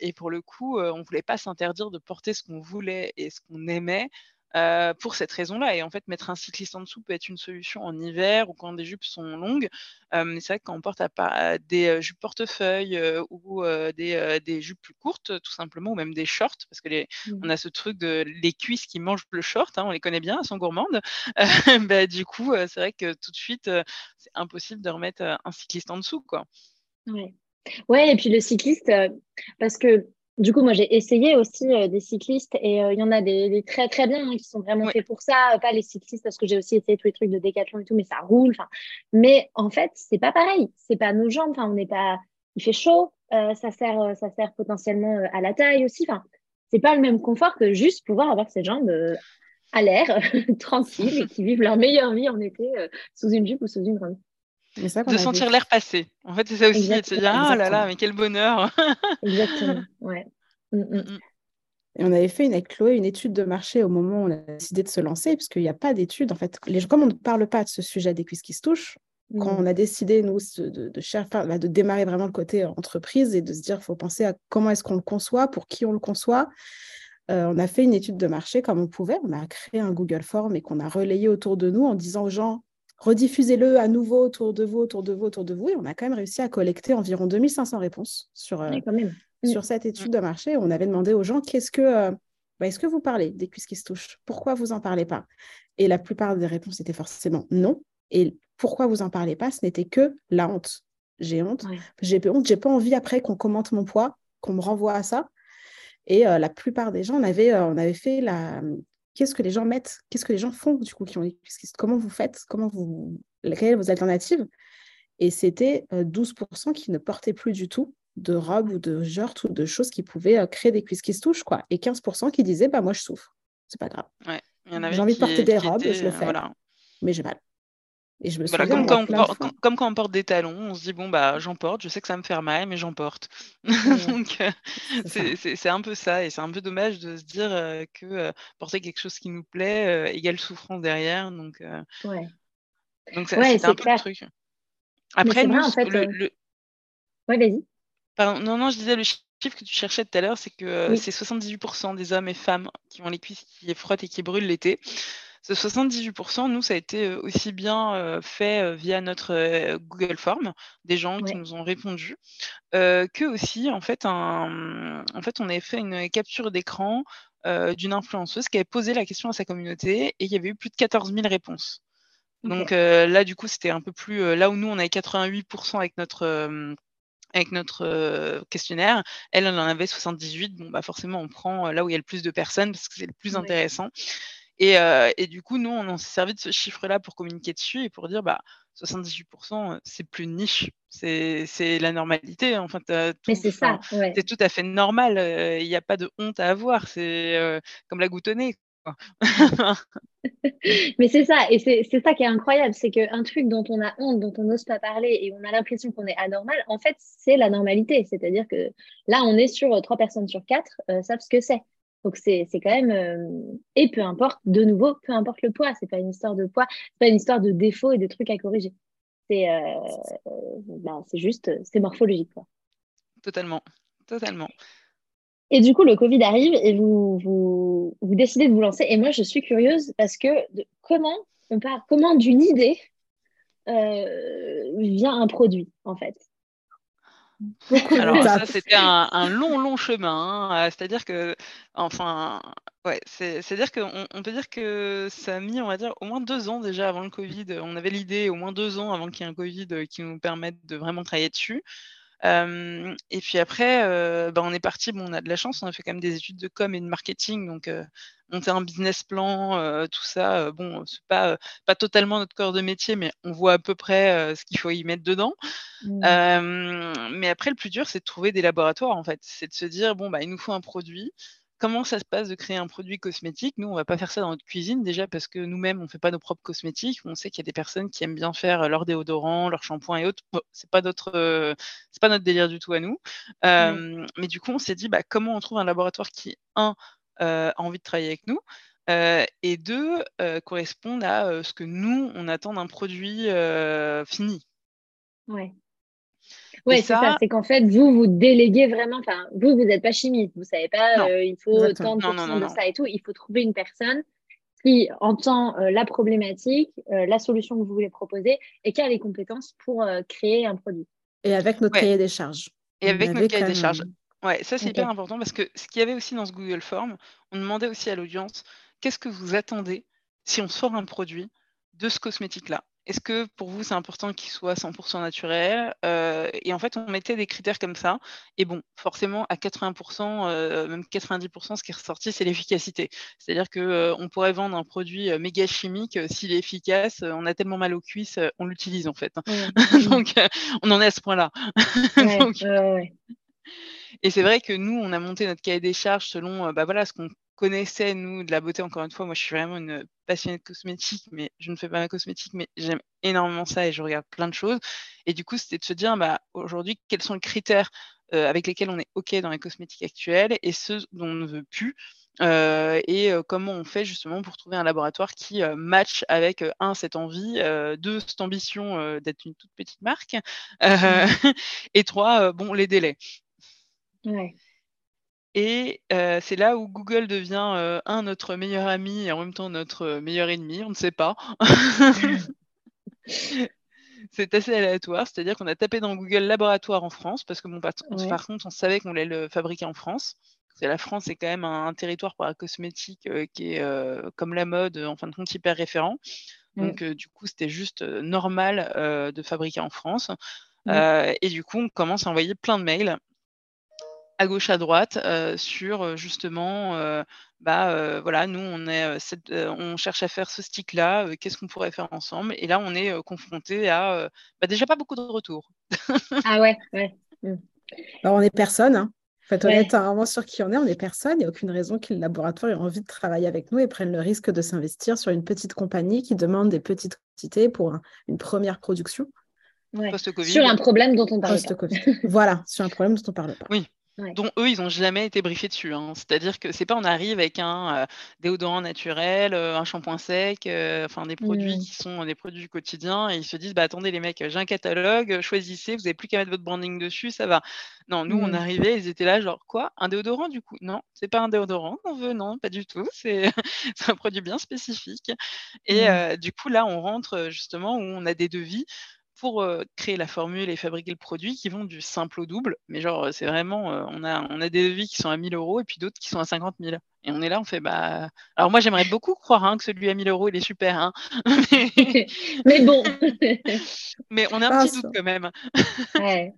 [0.00, 3.30] et, pour le coup, on ne voulait pas s'interdire de porter ce qu'on voulait et
[3.30, 4.08] ce qu'on aimait.
[4.56, 5.76] Euh, pour cette raison-là.
[5.76, 8.54] Et en fait, mettre un cycliste en dessous peut être une solution en hiver ou
[8.54, 9.68] quand des jupes sont longues.
[10.14, 12.98] Euh, c'est vrai que quand on porte à, des euh, jupes portefeuille
[13.28, 13.62] ou
[13.96, 17.40] des, jupes plus courtes, tout simplement, ou même des shorts, parce que les, mmh.
[17.42, 20.20] on a ce truc de les cuisses qui mangent le short, hein, on les connaît
[20.20, 21.02] bien, elles sont gourmandes.
[21.88, 23.70] bah, du coup, c'est vrai que tout de suite,
[24.16, 26.22] c'est impossible de remettre un cycliste en dessous.
[26.22, 26.46] Quoi.
[27.06, 27.34] Ouais.
[27.88, 28.90] ouais, et puis le cycliste,
[29.58, 30.06] parce que
[30.38, 33.22] du coup, moi, j'ai essayé aussi euh, des cyclistes et euh, il y en a
[33.22, 35.58] des, très, très bien hein, qui sont vraiment faits pour ça.
[35.62, 37.94] Pas les cyclistes parce que j'ai aussi essayé tous les trucs de décathlon et tout,
[37.94, 38.54] mais ça roule.
[39.14, 40.68] Mais en fait, c'est pas pareil.
[40.76, 41.52] C'est pas nos jambes.
[41.52, 42.18] Enfin, on n'est pas.
[42.54, 43.12] Il fait chaud.
[43.32, 46.04] Euh, ça, sert, ça sert potentiellement à la taille aussi.
[46.08, 46.22] Enfin,
[46.70, 48.92] c'est pas le même confort que juste pouvoir avoir ses jambes
[49.72, 50.06] à l'air,
[50.60, 52.70] tranquilles et qui vivent leur meilleure vie en été
[53.14, 54.16] sous une jupe ou sous une robe.
[54.76, 56.08] De sentir l'air passer.
[56.24, 58.70] En fait, c'est ça aussi, de se dire Ah là là, mais quel bonheur
[59.22, 60.26] Exactement, ouais.
[60.72, 60.96] Mmh, mmh.
[60.96, 61.18] Mmh.
[61.98, 64.30] Et on avait fait une, avec Chloé une étude de marché au moment où on
[64.30, 66.30] a décidé de se lancer, parce qu'il n'y a pas d'étude.
[66.30, 68.60] En fait, les, comme on ne parle pas de ce sujet des cuisses qui se
[68.60, 68.98] touchent,
[69.38, 71.00] quand on a décidé, nous, de, de,
[71.32, 74.34] bah, de, démarrer vraiment le côté entreprise et de se dire, il faut penser à
[74.48, 76.48] comment est-ce qu'on le conçoit, pour qui on le conçoit,
[77.30, 79.18] euh, on a fait une étude de marché comme on pouvait.
[79.24, 82.24] On a créé un Google Form et qu'on a relayé autour de nous en disant
[82.24, 82.62] aux gens,
[82.98, 85.68] rediffusez-le à nouveau autour de vous, autour de vous, autour de vous.
[85.68, 88.70] Et on a quand même réussi à collecter environ 2500 réponses sur, euh,
[89.44, 90.56] sur cette étude de marché.
[90.56, 92.10] On avait demandé aux gens qu'est-ce que, euh,
[92.58, 94.18] bah, est-ce que vous parlez des cuisses qui se touchent?
[94.24, 95.26] Pourquoi vous en parlez pas?
[95.78, 97.82] Et la plupart des réponses étaient forcément non.
[98.10, 99.50] Et pourquoi vous en parlez pas?
[99.50, 100.82] Ce n'était que la honte.
[101.18, 101.66] J'ai honte.
[102.00, 102.46] J'ai honte.
[102.46, 105.28] J'ai pas envie après qu'on commente mon poids, qu'on me renvoie à ça.
[106.06, 108.62] Et euh, la plupart des gens, on avait, on avait fait la,
[109.16, 111.28] qu'est-ce que les gens mettent, qu'est-ce que les gens font du coup qui ont
[111.78, 114.46] comment vous faites, comment vous, quelles sont vos alternatives.
[115.18, 119.44] Et c'était 12% euh, qui ne portaient plus du tout de robes ou de shorts
[119.44, 121.64] ou de choses qui pouvaient euh, créer des cuisses qui se touchent, quoi.
[121.70, 123.34] Et 15% qui disaient, bah moi je souffre,
[123.68, 124.06] c'est pas grave.
[124.66, 126.26] J'ai envie de porter des robes, je le fais,
[127.02, 127.40] mais j'ai mal
[128.68, 131.54] comme, quand on, comme, quand on porte des talons, on se dit bon bah j'en
[131.54, 133.28] porte, je sais que ça me fait mal, mais j'en porte.
[134.08, 134.50] Donc euh,
[135.04, 138.32] c'est un peu ça, et c'est un peu dommage de se dire euh, que euh,
[138.58, 141.30] porter quelque chose qui nous plaît égale souffrance derrière.
[141.30, 141.62] Donc
[142.04, 142.26] ouais.
[143.14, 144.24] donc c'est un peu le truc.
[145.14, 146.30] Après nous, le,
[147.28, 147.64] Ouais, vas-y.
[148.18, 151.10] non non, je disais le chiffre que tu cherchais tout à l'heure, c'est que c'est
[151.10, 154.80] 78% des hommes et femmes qui ont les cuisses qui frottent et qui brûlent l'été.
[155.48, 160.52] Ce 78%, nous, ça a été aussi bien fait via notre Google Form,
[160.84, 162.16] des gens qui nous ont répondu,
[162.72, 167.04] que aussi, en fait, un, en fait, on avait fait une capture d'écran
[167.44, 170.56] d'une influenceuse qui avait posé la question à sa communauté et il y avait eu
[170.56, 171.80] plus de 14 000 réponses.
[172.42, 174.34] Donc là, du coup, c'était un peu plus.
[174.34, 176.74] là où nous, on avait 88% avec notre
[177.34, 179.04] avec notre questionnaire.
[179.30, 180.56] Elle, elle en avait 78.
[180.56, 182.88] Bon, bah forcément, on prend là où il y a le plus de personnes parce
[182.88, 183.90] que c'est le plus intéressant.
[184.58, 188.08] Et, du coup, nous, on s'est servi de ce chiffre-là pour communiquer dessus et pour
[188.08, 188.40] dire, bah,
[188.76, 192.58] 78%, c'est plus niche, c'est la normalité.
[192.58, 195.18] Enfin, Mais c'est ça, C'est tout à fait normal.
[195.60, 196.88] Il n'y a pas de honte à avoir.
[196.88, 198.56] C'est comme la goutonnée.
[200.98, 203.94] Mais c'est ça, et c'est ça qui est incroyable, c'est qu'un truc dont on a
[203.98, 206.96] honte, dont on n'ose pas parler et on a l'impression qu'on est anormal, en fait,
[206.98, 208.06] c'est la normalité.
[208.08, 208.72] C'est-à-dire que
[209.08, 211.62] là, on est sur trois personnes sur quatre savent ce que c'est.
[212.04, 215.88] Donc c'est quand même euh, et peu importe de nouveau peu importe le poids c'est
[215.88, 218.38] pas une histoire de poids c'est pas une histoire de défauts et de trucs à
[218.38, 218.72] corriger
[219.28, 219.74] c'est euh,
[220.66, 222.46] bah, c'est juste c'est morphologique quoi.
[223.22, 223.62] Totalement
[224.06, 224.48] totalement.
[225.50, 228.96] Et du coup le Covid arrive et vous vous, vous décidez de vous lancer et
[228.96, 230.28] moi je suis curieuse parce que
[230.80, 231.16] comment
[231.50, 232.78] on part comment d'une idée
[233.68, 236.16] euh, vient un produit en fait?
[237.90, 240.50] Alors ça, c'était un, long, long chemin.
[240.50, 240.70] Hein.
[240.70, 241.36] C'est-à-dire que,
[241.74, 242.40] enfin,
[242.84, 246.20] ouais, c'est-à-dire qu'on on peut dire que ça a mis, on va dire, au moins
[246.20, 247.46] deux ans déjà avant le Covid.
[247.62, 250.18] On avait l'idée, au moins deux ans avant qu'il y ait un Covid qui nous
[250.18, 251.62] permette de vraiment travailler dessus.
[252.24, 255.72] Et puis après, bah, on est parti, bon, on a de la chance, on a
[255.72, 257.70] fait quand même des études de com et de marketing, donc
[258.30, 262.96] monter un business plan, tout ça, bon, c'est pas, pas totalement notre corps de métier,
[262.96, 265.34] mais on voit à peu près ce qu'il faut y mettre dedans.
[265.82, 266.00] Mmh.
[267.12, 269.20] mais après, le plus dur, c'est de trouver des laboratoires, en fait.
[269.22, 271.12] C'est de se dire, bon, bah, il nous faut un produit
[271.58, 273.54] comment ça se passe de créer un produit cosmétique?
[273.58, 275.98] Nous, on va pas faire ça dans notre cuisine déjà parce que nous-mêmes, on fait
[275.98, 277.00] pas nos propres cosmétiques.
[277.04, 279.98] On sait qu'il y a des personnes qui aiment bien faire leur déodorant, leur shampoing
[279.98, 280.22] et autres.
[280.52, 281.56] c'est pas notre,
[281.90, 282.98] c'est pas notre délire du tout à nous.
[283.42, 286.74] Mais du coup, on s'est dit, bah, comment on trouve un laboratoire qui un
[287.18, 288.40] a envie de travailler avec nous.
[288.88, 290.04] et deux,
[290.44, 293.28] correspondent à ce que nous, on attend d'un produit
[294.06, 294.46] fini.
[295.28, 295.52] Ouais.
[296.66, 297.16] Oui, c'est ça.
[297.20, 298.98] C'est qu'en fait, vous, vous déléguez vraiment.
[298.98, 300.32] Enfin, vous, vous n'êtes pas chimiste.
[300.34, 302.86] Vous ne savez pas, euh, il faut tant de de ça et tout.
[302.86, 304.02] Il faut trouver une personne
[304.62, 308.88] qui entend euh, la problématique, euh, la solution que vous voulez proposer et qui a
[308.88, 310.86] les compétences pour créer un produit.
[311.22, 312.50] Et avec notre cahier des charges.
[312.80, 313.82] Et avec notre cahier des charges.
[314.24, 316.62] Ouais, ça, c'est hyper important parce que ce qu'il y avait aussi dans ce Google
[316.62, 316.96] Form,
[317.30, 318.42] on demandait aussi à l'audience
[318.80, 319.84] qu'est-ce que vous attendez
[320.24, 321.30] si on sort un produit
[321.74, 322.64] de ce cosmétique-là?
[322.86, 326.88] Est-ce que pour vous, c'est important qu'il soit 100% naturel euh, Et en fait, on
[326.88, 327.98] mettait des critères comme ça.
[328.38, 332.88] Et bon, forcément, à 80%, euh, même 90%, ce qui est ressorti, c'est l'efficacité.
[333.18, 337.58] C'est-à-dire qu'on euh, pourrait vendre un produit méga chimique, s'il est efficace, on a tellement
[337.58, 339.12] mal aux cuisses, on l'utilise en fait.
[339.90, 340.14] Donc,
[340.62, 341.30] on en est à ce point-là.
[344.02, 346.84] et c'est vrai que nous, on a monté notre cahier des charges selon bah voilà,
[346.84, 349.86] ce qu'on connaissait, nous, de la beauté, encore une fois, moi, je suis vraiment une
[350.06, 353.72] passionnée de cosmétique, mais je ne fais pas ma cosmétique, mais j'aime énormément ça et
[353.72, 354.58] je regarde plein de choses.
[355.06, 357.70] Et du coup, c'était de se dire, bah, aujourd'hui, quels sont les critères
[358.14, 361.26] euh, avec lesquels on est OK dans les cosmétiques actuelles et ceux dont on ne
[361.26, 361.74] veut plus.
[362.22, 366.74] Euh, et euh, comment on fait justement pour trouver un laboratoire qui match avec un
[366.74, 367.40] cette envie,
[367.78, 370.14] deux cette ambition d'être une toute petite marque,
[370.62, 370.66] mmh.
[371.74, 372.96] et trois bon les délais.
[374.04, 374.36] Ouais.
[375.38, 379.98] Et c'est là où Google devient un notre meilleur ami et en même temps notre
[380.00, 381.14] meilleur ennemi, on ne sait pas.
[383.06, 387.60] c'est assez aléatoire, c'est-à-dire qu'on a tapé dans Google laboratoire en France parce que bon,
[387.60, 387.74] par,
[388.26, 390.16] contre, on savait qu'on allait le fabriquer en France.
[390.62, 393.62] La France c'est quand même un, territoire pour la cosmétique qui est
[394.16, 395.98] comme la mode, en fin de compte, hyper référent.
[396.56, 400.10] Donc, du coup, c'était juste normal de fabriquer en France.
[400.66, 402.98] et du coup, on commence à envoyer plein de mails
[404.18, 407.02] à gauche, à droite, euh, sur euh, justement, euh,
[407.40, 408.98] bah voilà, nous on est,
[409.30, 412.34] on cherche à faire ce stick-là, qu'est-ce qu'on pourrait faire ensemble?
[412.38, 415.50] Et là, on est confronté à bah, déjà pas beaucoup de retours.
[416.24, 416.96] ah ouais, ouais.
[417.22, 417.34] Mmh.
[418.04, 418.76] Alors, on est personne.
[418.76, 418.90] Hein.
[419.24, 421.14] En fait, on est vraiment sur qui on est, on est personne.
[421.16, 423.66] Il n'y a aucune raison que le laboratoire ait envie de travailler avec nous et
[423.66, 427.76] prenne le risque de s'investir sur une petite compagnie qui demande des petites quantités pour
[428.06, 429.08] une première production.
[430.32, 431.66] Sur un problème dont on parle pas.
[432.04, 433.46] voilà, sur un problème dont on ne parle pas.
[433.50, 433.66] Oui,
[433.98, 435.72] dont eux, ils n'ont jamais été briefés dessus.
[435.72, 435.94] Hein.
[435.94, 437.86] C'est-à-dire que c'est pas on arrive avec un euh,
[438.20, 441.60] déodorant naturel, euh, un shampoing sec, euh, enfin des produits mmh.
[441.60, 444.38] qui sont des produits du quotidien, et ils se disent bah attendez les mecs, j'ai
[444.38, 447.40] un catalogue, choisissez, vous n'avez plus qu'à mettre votre branding dessus, ça va.
[447.88, 448.34] Non, nous on mmh.
[448.34, 450.56] arrivait, ils étaient là genre quoi, un déodorant du coup?
[450.60, 452.86] Non, c'est pas un déodorant qu'on veut, non, pas du tout.
[452.92, 453.32] C'est
[453.88, 455.12] un produit bien spécifique.
[455.66, 456.16] Et mmh.
[456.16, 458.66] du coup là, on rentre justement où on a des devis
[459.18, 462.56] pour créer la formule et fabriquer le produit qui vont du simple au double.
[462.68, 465.60] Mais genre, c'est vraiment, on, a, on a des devis qui sont à 1000 euros
[465.60, 466.76] et puis d'autres qui sont à 50 000.
[467.04, 468.10] Et on est là, on fait, bah.
[468.36, 470.78] Alors moi, j'aimerais beaucoup croire hein, que celui à 1000 euros, il est super.
[470.78, 470.92] Hein.
[472.44, 472.62] Mais...
[472.62, 472.82] bon.
[474.10, 475.30] Mais on a un petit doute quand même.
[475.98, 476.34] ouais.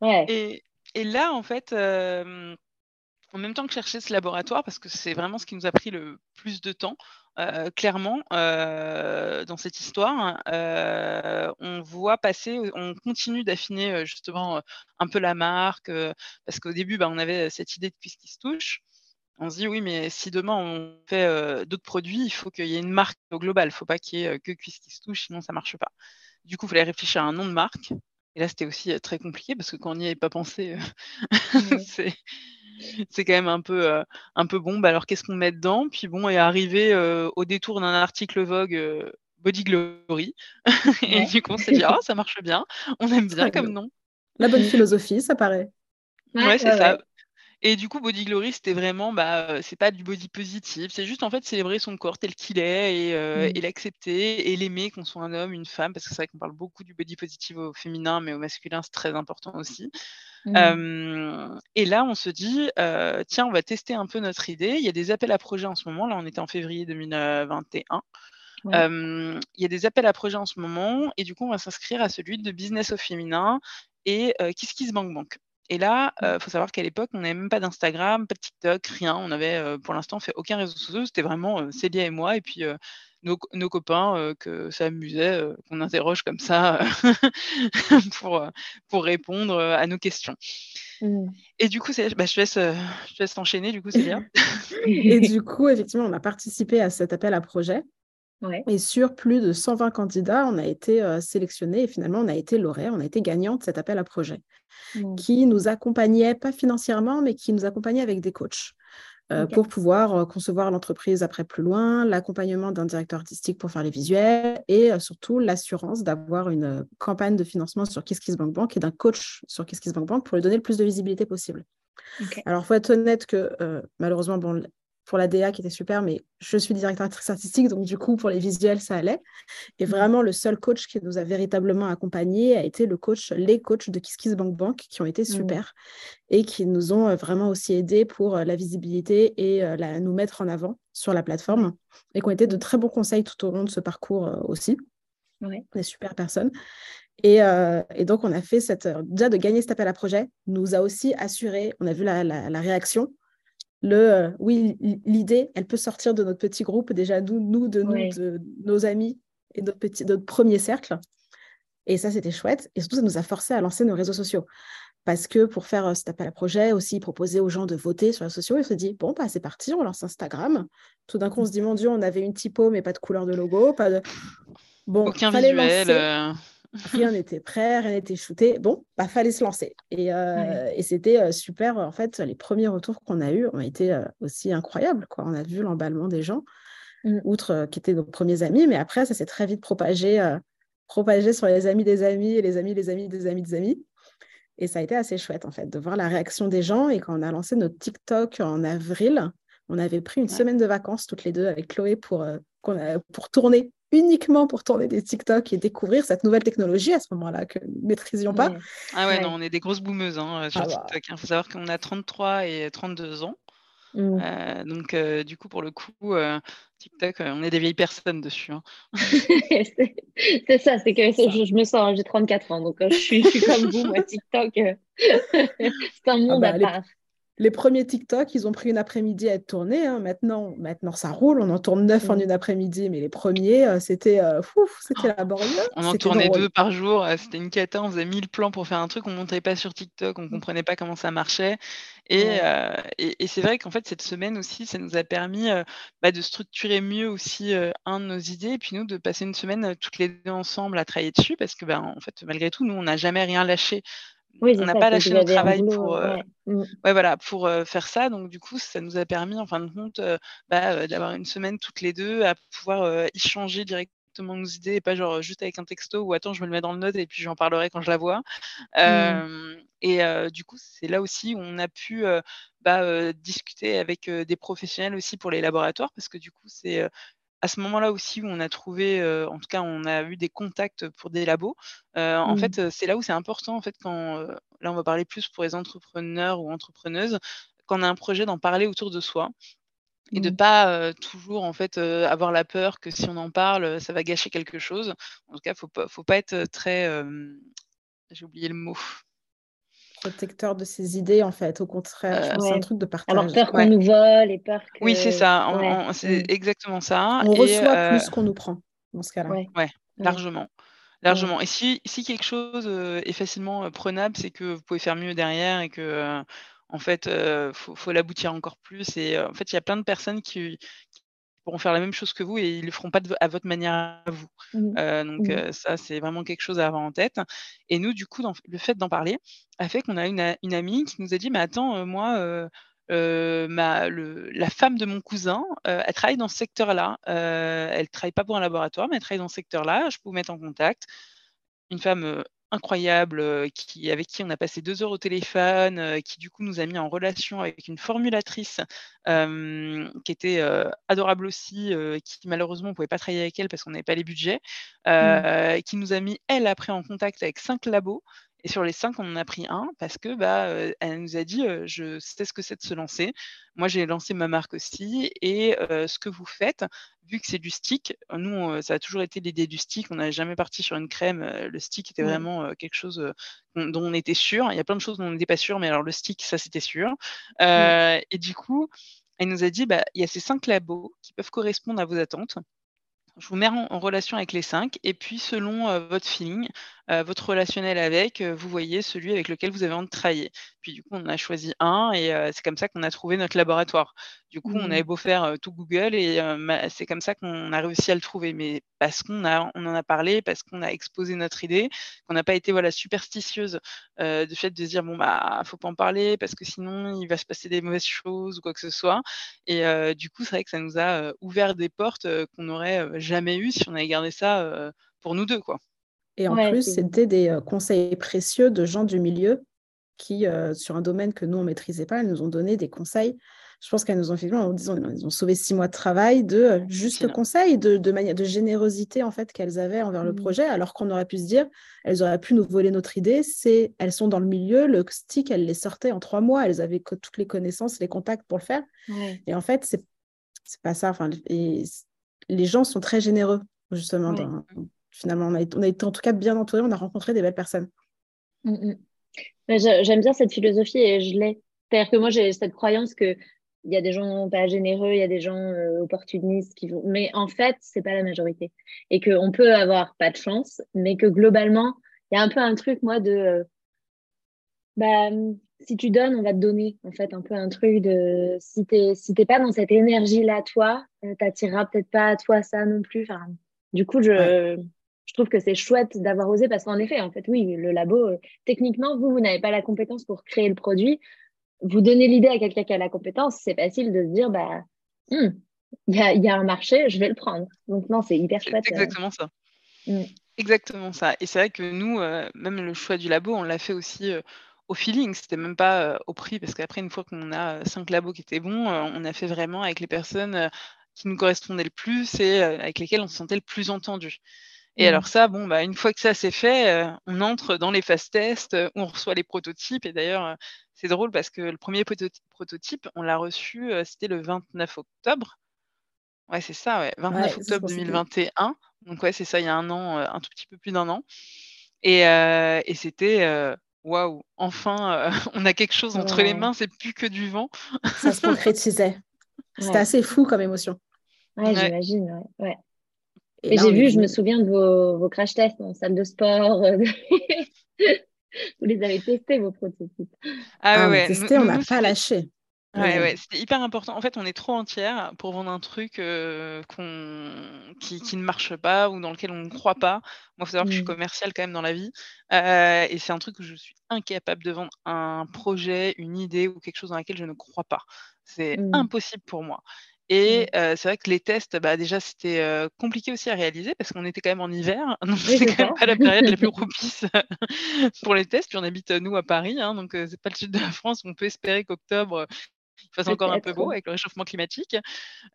[0.00, 0.26] Ouais.
[0.28, 0.62] Et,
[0.94, 5.38] et, là, en fait, en même temps que chercher ce laboratoire, parce que c'est vraiment
[5.38, 6.96] ce qui nous a pris le plus de temps,
[7.38, 14.60] euh, clairement, euh, dans cette histoire, euh, on voit passer, on continue d'affiner justement
[14.98, 15.90] un peu la marque,
[16.46, 18.80] parce qu'au début, bah, on avait cette idée de cuisse qui se touche.
[19.38, 22.76] On se dit oui, mais si demain on fait d'autres produits, il faut qu'il y
[22.76, 23.68] ait une marque au global.
[23.68, 25.54] Il ne faut pas qu'il y ait que cuisse qui se touche, sinon ça ne
[25.54, 25.92] marche pas.
[26.44, 27.92] Du coup, il fallait réfléchir à un nom de marque.
[28.34, 30.76] Et là, c'était aussi très compliqué parce que quand on n'y avait pas pensé,
[31.86, 32.14] c'est
[33.10, 34.02] c'est quand même un peu, euh,
[34.34, 34.78] un peu bon.
[34.78, 35.88] Bah, alors, qu'est-ce qu'on met dedans?
[35.90, 39.10] Puis bon, est arrivé euh, au détour d'un article Vogue euh,
[39.40, 40.34] Body Glory.
[41.02, 42.64] et du coup, on s'est dit, ah, ça marche bien.
[43.00, 43.90] On aime bien comme nom.
[44.38, 45.70] La bonne philosophie, ça paraît.
[46.34, 46.98] Ouais, c'est ça.
[47.60, 51.24] Et du coup, Body Glory, c'était vraiment, bah, c'est pas du body positif, c'est juste
[51.24, 53.52] en fait célébrer son corps tel qu'il est et, mmh.
[53.56, 56.38] et l'accepter et l'aimer, qu'on soit un homme, une femme, parce que c'est vrai qu'on
[56.38, 59.90] parle beaucoup du body positif au féminin, mais au masculin, c'est très important aussi.
[60.46, 61.58] Mmh.
[61.74, 62.70] et là, on se dit,
[63.26, 64.76] tiens, on va tester un peu notre idée.
[64.78, 66.06] Il y a des appels à projets en ce moment.
[66.06, 68.02] Là, on était en février 2021.
[68.64, 71.58] il y a des appels à projets en ce moment et du coup, on va
[71.58, 73.58] s'inscrire à celui de business au féminin
[74.06, 75.14] et KissKissBankBank.
[75.14, 75.38] Bank.
[75.70, 76.40] Et là, il mmh.
[76.40, 79.16] faut savoir qu'à l'époque, on n'avait même pas d'Instagram, pas de TikTok, rien.
[79.16, 81.06] On avait pour l'instant fait aucun réseau social.
[81.06, 82.64] C'était vraiment Célia et moi et puis
[83.22, 86.80] nos, copains que ça amusait, qu'on interroge comme ça
[88.18, 88.46] pour,
[88.88, 90.36] pour répondre à nos questions.
[91.02, 91.26] Mmh.
[91.58, 94.20] Et du coup, bah, je, te laisse, je laisse enchaîner, du coup, Célia.
[94.86, 97.82] et du coup, effectivement, on a participé à cet appel à projet.
[98.68, 102.34] Et sur plus de 120 candidats, on a été sélectionné sélectionnés et finalement, on a
[102.34, 104.40] été lauréat, on a été gagnant de cet appel à projet
[104.94, 105.16] mmh.
[105.16, 108.72] qui nous accompagnait, pas financièrement, mais qui nous accompagnait avec des coachs.
[109.52, 114.62] pour pouvoir concevoir l'entreprise après plus loin, l'accompagnement d'un directeur artistique pour faire les visuels
[114.68, 120.24] et surtout l'assurance d'avoir une campagne de financement sur KissKissBankBank et d'un coach sur KissKissBankBank
[120.24, 121.64] pour lui donner le plus de visibilité possible.
[122.46, 123.50] Alors, il faut être honnête que
[123.98, 124.62] malheureusement, bon,
[125.08, 128.28] pour la DA qui était super, mais je suis directrice artistique, donc du coup, pour
[128.28, 129.22] les visuels, ça allait.
[129.78, 129.88] Et mmh.
[129.88, 133.88] vraiment, le seul coach qui nous a véritablement accompagnés a été le coach, les coachs
[133.88, 135.24] de KissKissBankBank Bank Bank, qui ont été mmh.
[135.24, 135.74] super
[136.28, 139.98] et qui nous ont euh, vraiment aussi aidés pour euh, la visibilité et euh, la,
[139.98, 141.72] nous mettre en avant sur la plateforme
[142.14, 144.76] et qui ont été de très bons conseils tout au long de ce parcours aussi.
[145.40, 146.50] Des super personnes.
[147.22, 147.40] Et,
[148.04, 148.88] donc, on a fait cette.
[149.04, 152.22] Déjà, de gagner cet appel à projet nous a aussi assuré, on a vu la,
[152.24, 153.08] la réaction
[153.82, 157.82] le euh, oui, l'idée, elle peut sortir de notre petit groupe, déjà nous, nous de,
[157.82, 159.18] nous, de nos amis
[159.54, 160.98] et notre, petit, notre premier cercle.
[161.86, 162.70] Et ça, c'était chouette.
[162.74, 164.46] Et surtout, ça nous a forcé à lancer nos réseaux sociaux.
[165.04, 168.12] Parce que pour faire euh, cet appel à projet, aussi proposer aux gens de voter
[168.12, 170.66] sur les réseaux sociaux, il se dit bon, bah, c'est parti, on lance Instagram.
[171.06, 172.98] Tout d'un coup, on se dit mon Dieu, on avait une typo, mais pas de
[172.98, 173.72] couleur de logo.
[173.72, 174.02] Pas de...
[174.86, 175.90] Bon, Aucun visuel.
[175.90, 176.32] Euh
[176.72, 178.58] rien n'était prêt, rien n'était shooté.
[178.58, 179.74] Bon, bah fallait se lancer.
[179.90, 181.78] Et, euh, et c'était euh, super.
[181.78, 185.06] En fait, les premiers retours qu'on a eus ont été euh, aussi incroyables.
[185.08, 185.24] Quoi.
[185.26, 186.44] On a vu l'emballement des gens,
[187.04, 187.20] mmh.
[187.24, 190.36] outre qui étaient nos premiers amis, mais après, ça s'est très vite propagé,
[190.86, 193.84] propagé sur les amis des amis et les amis, les amis des amis des amis.
[194.58, 196.88] Et ça a été assez chouette, en fait, de voir la réaction des gens.
[196.88, 199.30] Et quand on a lancé notre TikTok en avril,
[199.68, 202.26] on avait pris une semaine de vacances toutes les deux avec Chloé pour,
[202.62, 207.46] pour tourner uniquement pour tourner des TikTok et découvrir cette nouvelle technologie à ce moment-là
[207.46, 208.52] que nous ne maîtrisions pas.
[208.94, 210.84] Ah ouais, non, on est des grosses boomeuses hein, euh, sur ah bah.
[210.86, 211.08] TikTok.
[211.08, 213.34] Il faut savoir qu'on a 33 et 32 ans.
[213.94, 214.18] Mmh.
[214.22, 216.14] Euh, donc, euh, du coup, pour le coup,
[216.78, 218.52] TikTok, on est des vieilles personnes dessus.
[218.52, 218.62] Hein.
[218.92, 223.84] c'est ça, c'est que je, me sens, j'ai 34 ans, donc je suis, comme vous,
[223.86, 224.52] moi, TikTok,
[224.98, 226.82] c'est un monde ah bah, à part
[227.38, 229.86] les premiers TikTok, ils ont pris une après-midi à être tournés.
[229.86, 230.00] Hein.
[230.00, 231.40] Maintenant, maintenant, ça roule.
[231.40, 232.22] On en tourne neuf en mm.
[232.22, 234.40] une après-midi, mais les premiers, euh, c'était euh,
[234.80, 235.46] c'était laborieux.
[235.76, 237.04] On en tournait deux par jour.
[237.04, 237.82] Euh, c'était une cata.
[237.82, 239.06] On faisait mille plans pour faire un truc.
[239.06, 240.18] On ne montrait pas sur TikTok.
[240.18, 241.58] On ne comprenait pas comment ça marchait.
[242.10, 242.38] Et,
[242.96, 245.48] et, c'est vrai qu'en fait, cette semaine aussi, ça nous a permis
[246.00, 247.52] bah, de structurer mieux aussi
[247.84, 248.52] un de nos idées.
[248.52, 251.36] Et puis nous, de passer une semaine toutes les deux ensemble à travailler dessus.
[251.36, 253.82] Parce que, bah, en fait, malgré tout, nous, on n'a jamais rien lâché
[254.40, 256.62] on n'a pas lâché notre travail pour, euh, mmh.
[256.84, 258.08] voilà, pour euh, faire ça.
[258.08, 261.24] Donc, du coup, ça nous a permis, en fin de compte, euh, bah, d'avoir une
[261.24, 265.60] semaine toutes les deux à pouvoir échanger directement nos idées et pas genre juste avec
[265.60, 267.70] un texto ou attends, je me le mets dans le note et puis j'en parlerai
[267.70, 268.22] quand je la vois.
[268.76, 269.56] Mmh.
[269.82, 270.00] Et
[270.32, 272.04] du coup, c'est là aussi où on a pu
[272.62, 276.88] bah, discuter avec des professionnels aussi pour les laboratoires parce que du coup, c'est
[277.40, 280.16] à ce moment-là aussi où on a trouvé, euh, en tout cas, on a eu
[280.16, 281.56] des contacts pour des labos.
[281.96, 282.38] Euh, en mmh.
[282.38, 285.28] fait, c'est là où c'est important, en fait, quand euh, là, on va parler plus
[285.28, 287.18] pour les entrepreneurs ou entrepreneuses,
[287.66, 289.30] quand on a un projet, d'en parler autour de soi
[290.10, 290.36] et de mmh.
[290.36, 294.30] pas toujours en fait avoir la peur que si on en parle, ça va gâcher
[294.30, 294.94] quelque chose.
[295.28, 297.04] En tout cas, faut pas, faut pas être très,
[298.10, 298.78] j'ai oublié le mot
[300.00, 301.60] protecteur de ses idées, en fait.
[301.60, 303.16] Au contraire, c'est un truc de partage.
[303.16, 304.84] Alors, peur qu'on nous vole et peur que...
[304.84, 305.52] Oui, c'est ça.
[305.92, 306.30] c'est mmh.
[306.30, 307.22] exactement ça.
[307.24, 308.58] On reçoit euh, plus qu'on nous prend,
[308.92, 309.30] dans ce cas-là.
[309.30, 310.46] Oui, largement.
[311.02, 311.40] Largement.
[311.40, 314.96] Et si, si quelque chose euh, est facilement euh, prenable, c'est que vous pouvez faire
[314.96, 316.22] mieux derrière et que,
[316.68, 318.96] en fait, il faut, faut l'aboutir encore plus.
[318.96, 320.58] Et en fait, il y a plein de personnes qui,
[321.48, 323.72] pourront faire la même chose que vous et ils le feront pas à votre manière
[323.72, 324.26] à vous.
[324.52, 324.74] Mmh.
[324.76, 325.30] Euh, donc mmh.
[325.30, 327.18] euh, ça, c'est vraiment quelque chose à avoir en tête.
[327.70, 329.16] Et nous, du coup, le fait d'en parler
[329.58, 332.48] a fait qu'on a une, une, amie qui nous a dit, mais attends, euh, moi,
[332.90, 336.98] ma, le, la femme de mon cousin, elle travaille dans ce secteur-là.
[337.06, 339.88] elle travaille pas pour un laboratoire, mais elle travaille dans ce secteur-là.
[339.88, 340.84] Je peux vous mettre en contact.
[341.70, 346.30] Une femme incroyable qui, avec qui on a passé deux heures au téléphone, qui du
[346.30, 348.60] coup nous a mis en relation avec une formulatrice
[349.06, 350.42] qui était
[350.88, 351.72] adorable aussi,
[352.04, 354.40] qui malheureusement on ne pouvait pas travailler avec elle parce qu'on n'avait pas les budgets,
[354.86, 355.62] mmh.
[355.64, 358.02] qui nous a mis elle après en contact avec cinq labos
[358.44, 360.46] Et sur les cinq, on en a pris un parce que bah,
[360.80, 363.12] elle nous a dit je sais ce que c'est de se lancer.
[363.56, 365.10] Moi, j'ai lancé ma marque aussi.
[365.22, 366.64] Et ce que vous faites,
[367.04, 369.88] vu que c'est du stick, nous, ça a toujours été l'idée du stick.
[369.90, 371.24] On n'a jamais parti sur une crème.
[371.24, 373.12] Le stick était vraiment quelque chose
[373.56, 374.52] dont on était sûr.
[374.52, 376.22] Il y a plein de choses dont on n'était pas sûr, mais alors le stick,
[376.22, 376.94] ça, c'était sûr.
[377.40, 378.68] Et du coup,
[379.18, 381.84] elle nous a dit bah, il y a ces cinq labos qui peuvent correspondre à
[381.84, 382.38] vos attentes.
[383.16, 386.48] Je vous mets en, relation avec les cinq, et puis selon votre feeling,
[386.90, 390.30] euh, votre relationnel avec, euh, vous voyez celui avec lequel vous avez envie de travailler.
[390.62, 393.18] Puis du coup, on a choisi un et euh, c'est comme ça qu'on a trouvé
[393.18, 393.94] notre laboratoire.
[394.30, 394.86] Du coup, on avait mmh.
[394.86, 396.20] beau faire tout Google et
[396.70, 398.32] c'est comme ça qu'on a réussi à le trouver.
[398.32, 401.68] Mais parce qu'on a, on en a parlé, parce qu'on a exposé notre idée,
[402.06, 403.60] qu'on n'a pas été voilà superstitieuse
[403.98, 407.08] du fait de se dire bon bah faut pas en parler parce que sinon il
[407.08, 409.00] va se passer des mauvaises choses ou quoi que ce soit.
[409.46, 409.62] Et
[409.94, 413.52] du coup, c'est vrai que ça nous a ouvert des portes qu'on n'aurait jamais eues
[413.52, 415.58] si on avait gardé ça pour nous deux quoi.
[416.18, 419.42] Et en plus, c'était des euh, conseils précieux de gens du milieu
[419.96, 422.56] qui, euh, sur un domaine que nous, on ne maîtrisait pas, elles nous ont donné
[422.56, 423.16] des conseils.
[423.60, 426.22] Je pense qu'elles nous ont fait, en disant, ils ont sauvé six mois de travail
[426.22, 430.12] de euh, juste conseils, de, de, manière, de générosité en fait qu'elles avaient envers le
[430.12, 430.16] mmh.
[430.16, 431.46] projet, alors qu'on aurait pu se dire,
[431.84, 433.24] elles auraient pu nous voler notre idée.
[433.24, 436.60] C'est, elles sont dans le milieu, le stick, elles les sortaient en trois mois, elles
[436.60, 438.62] avaient toutes les connaissances, les contacts pour le faire.
[439.26, 439.82] Et en fait, c'est,
[440.44, 440.90] c'est pas ça.
[440.90, 443.40] Enfin, les gens sont très généreux
[443.72, 444.44] justement dans,
[444.98, 445.26] finalement.
[445.26, 447.68] On a, été, en tout cas bien entourés, on a rencontré des belles personnes.
[448.44, 448.72] Mm,
[449.48, 449.58] mm.
[449.58, 451.40] J'aime bien cette philosophie et je l'ai.
[451.70, 453.16] C'est-à-dire que moi, j'ai cette croyance que
[453.64, 456.68] il y a des gens pas généreux, il y a des gens euh, opportunistes qui
[456.68, 456.82] vont.
[456.86, 458.50] Mais en fait, c'est pas la majorité.
[458.90, 461.74] Et qu'on peut avoir pas de chance, mais que globalement,
[462.10, 463.10] il y a un peu un truc, moi, de.
[463.10, 463.44] Euh,
[464.76, 465.10] bah,
[465.60, 466.78] si tu donnes, on va te donner.
[466.84, 468.36] En fait, un peu un truc de.
[468.40, 472.64] Si t'es si pas dans cette énergie-là, toi, euh, t'attireras peut-être pas à toi ça
[472.64, 473.02] non plus.
[473.02, 473.26] Enfin,
[473.72, 474.58] du coup, je
[475.08, 478.08] je trouve que c'est chouette d'avoir osé parce qu'en effet, en fait, oui, le labo,
[478.08, 481.00] euh, techniquement, vous, vous n'avez pas la compétence pour créer le produit.
[481.62, 484.64] Vous donnez l'idée à quelqu'un qui a la compétence, c'est facile de se dire, bah,
[485.10, 485.30] hmm,
[485.86, 487.46] il y, a, un marché, je vais le prendre.
[487.68, 488.66] Donc, non, c'est hyper chouette.
[488.66, 488.70] Euh.
[488.70, 489.30] Exactement ça.
[489.86, 490.02] Hmm.
[490.36, 491.16] Exactement ça.
[491.20, 494.12] Et c'est vrai que nous, euh, même le choix du labo, on l'a fait aussi
[494.68, 495.14] au feeling.
[495.14, 498.40] C'était même pas au prix, parce qu'après, une fois qu'on a cinq labos qui étaient
[498.40, 500.50] bons, on a fait vraiment avec les personnes
[500.94, 504.18] qui nous correspondaient le plus et avec lesquelles on se sentait le plus entendu.
[504.78, 504.88] Et mmh.
[504.88, 507.82] alors ça, bon, bah, une fois que ça c'est fait, euh, on entre dans les
[507.82, 509.84] phases tests, euh, on reçoit les prototypes.
[509.84, 510.34] Et d'ailleurs, euh,
[510.74, 515.38] c'est drôle parce que le premier prototype, on l'a reçu, c'était le 29 octobre.
[516.28, 518.54] Ouais, c'est ça, ouais, 29 octobre 2021.
[518.82, 520.88] Donc ouais, c'est ça, il y a un an, un tout petit peu plus d'un
[520.88, 521.02] an.
[521.82, 522.04] Et,
[522.76, 527.48] c'était waouh, enfin, on a quelque chose entre les mains, c'est plus que du vent.
[527.96, 528.96] Ça se concrétisait.
[529.58, 530.78] C'était assez fou comme émotion.
[531.36, 532.56] Ouais, j'imagine, ouais.
[533.42, 536.64] Et, j'ai vu, je me souviens de vos, vos, crash tests en salle de sport.
[536.64, 536.78] Euh,
[537.78, 540.14] vous les avez testés, vos prototypes.
[540.60, 542.28] Ah, ah ouais, testé, on n'a pas lâché.
[542.76, 543.96] Ouais, ouais, c'était hyper important.
[543.96, 546.62] En fait, on est trop entière pour vendre un truc euh,
[547.80, 550.00] qui, qui, ne marche pas ou dans lequel on ne croit pas.
[550.36, 550.86] Moi, il faut savoir que je suis mm.
[550.86, 551.90] commerciale quand même dans la vie.
[552.32, 556.46] Euh, et c'est un truc où je suis incapable de vendre un projet, une idée
[556.46, 557.82] ou quelque chose dans lequel je ne crois pas.
[558.24, 558.74] C'est mm.
[558.74, 559.62] impossible pour moi.
[560.08, 560.76] Et mmh.
[560.76, 564.20] c'est vrai que les tests, bah, déjà, c'était compliqué aussi à réaliser parce qu'on était
[564.20, 567.04] quand même en hiver, donc c'est quand même pas la période la plus propice
[568.02, 568.48] pour les tests.
[568.48, 571.02] Puis on habite, nous, à Paris, hein, donc c'est pas le sud de la France.
[571.04, 572.26] On peut espérer qu'octobre,
[572.82, 574.76] il fasse encore un peu beau avec le réchauffement climatique.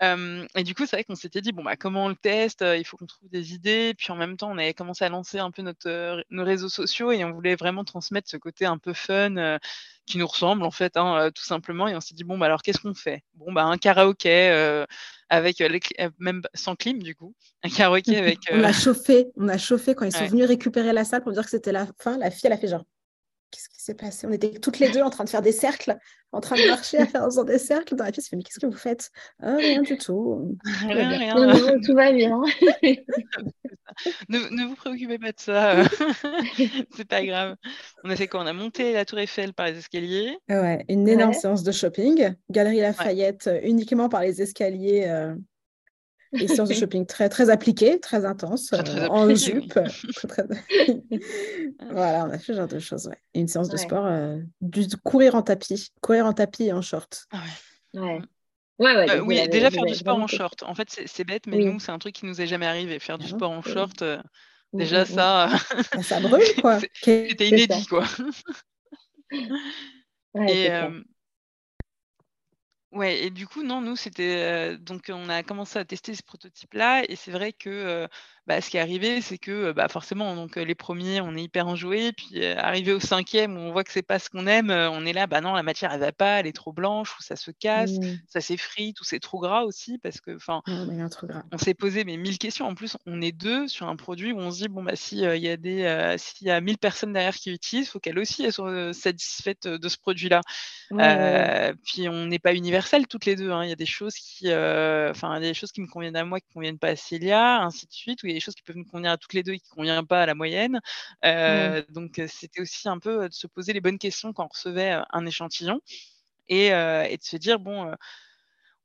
[0.01, 2.86] et du coup, c'est vrai qu'on s'était dit, bon, bah, comment on le teste Il
[2.86, 3.93] faut qu'on trouve des idées.
[3.97, 7.12] Puis en même temps, on avait commencé à lancer un peu notre, nos réseaux sociaux
[7.12, 9.60] et on voulait vraiment transmettre ce côté un peu fun
[10.06, 11.88] qui nous ressemble, en fait, hein, tout simplement.
[11.88, 13.23] Et on s'est dit, bon, bah, alors qu'est-ce qu'on fait?
[13.36, 14.86] Bon, bah, un karaoké
[15.29, 15.79] avec, les
[16.19, 17.34] même sans clim, du coup.
[17.63, 18.39] Un karaoké avec.
[18.51, 21.43] on a chauffé, on a chauffé quand ils sont venus récupérer la salle pour dire
[21.43, 22.17] que c'était la fin.
[22.17, 22.86] La fille, elle a fait genre
[23.53, 24.25] qu'est-ce qui s'est passé?
[24.27, 25.95] On était toutes les deux en train de faire des cercles,
[26.31, 28.31] en train de marcher à faire des cercles dans la pièce.
[28.31, 29.11] Mais qu'est-ce que vous faites?
[29.41, 30.57] Ah, Rien du tout.
[30.87, 31.79] Rien, rien.
[31.85, 32.41] tout va bien.
[34.29, 35.83] ne, vous préoccupez pas de ça.
[36.95, 37.55] c'est pas grave.
[38.03, 38.41] On a fait quoi?
[38.41, 40.35] On a monté la Tour Eiffel par les escaliers.
[40.49, 42.33] Ouais, une énorme séance de shopping.
[42.49, 45.05] Galerie Lafayette uniquement par les escaliers.
[45.07, 45.35] Euh,
[46.34, 49.74] et séance de shopping très, très appliquée, très intense, euh, en jupe.
[51.91, 53.08] voilà, on a fait ce genre de choses.
[53.08, 53.17] Ouais.
[53.34, 56.82] Et une séance de sport, euh, du courir en tapis, courir en tapis et en
[56.82, 57.26] short.
[57.32, 57.41] Ah
[57.93, 58.22] ouais.
[58.80, 59.10] Ouais.
[59.12, 60.63] Euh, oui, déjà faire du sport en short.
[60.63, 63.00] En fait, c'est bête, mais nous, c'est un truc qui nous est jamais arrivé.
[63.00, 64.04] Faire du ah, sport en short,
[64.74, 65.50] déjà ça.
[66.02, 66.80] ça brûle, quoi.
[67.02, 68.04] C'était inédit, quoi.
[70.50, 70.69] et,
[72.94, 77.04] Ouais, et du coup, non, nous, c'était donc on a commencé à tester ce prototype-là,
[77.10, 78.08] et c'est vrai que
[78.48, 81.67] bah, ce qui est arrivé, c'est que bah, forcément, donc, les premiers, on est hyper
[81.67, 82.12] enjoués.
[82.12, 85.13] Puis arrivé au cinquième, où on voit que c'est pas ce qu'on aime, on est
[85.13, 87.52] là, bah non, la matière, elle va pas, elle est trop blanche, ou ça se
[87.52, 88.17] casse, Mmh.
[88.27, 90.62] ça s'effrite, ou c'est trop gras aussi, parce que, enfin,
[91.52, 92.65] on s'est posé mais mille questions.
[92.67, 95.19] En plus, on est deux sur un produit où on se dit bon bah si
[95.19, 98.44] il y a des s'il y a 1000 personnes derrière qui utilisent, faut qu'elles aussi
[98.44, 100.41] elles soient satisfaites de ce produit-là.
[100.91, 103.52] Euh, puis on n'est pas universelles toutes les deux.
[103.52, 103.63] hein.
[103.63, 106.39] Il y a des choses qui, euh, enfin, des choses qui me conviennent à moi
[106.39, 108.19] qui conviennent pas à Célia, ainsi de suite.
[108.23, 109.69] Il y a des choses qui peuvent nous convenir à toutes les deux et qui
[109.69, 110.79] conviennent pas à la moyenne.
[111.25, 114.48] Euh, Donc euh, c'était aussi un peu de se poser les bonnes questions quand on
[114.50, 115.81] recevait un échantillon
[116.50, 117.88] et, euh, et de se dire bon.
[117.90, 117.96] euh,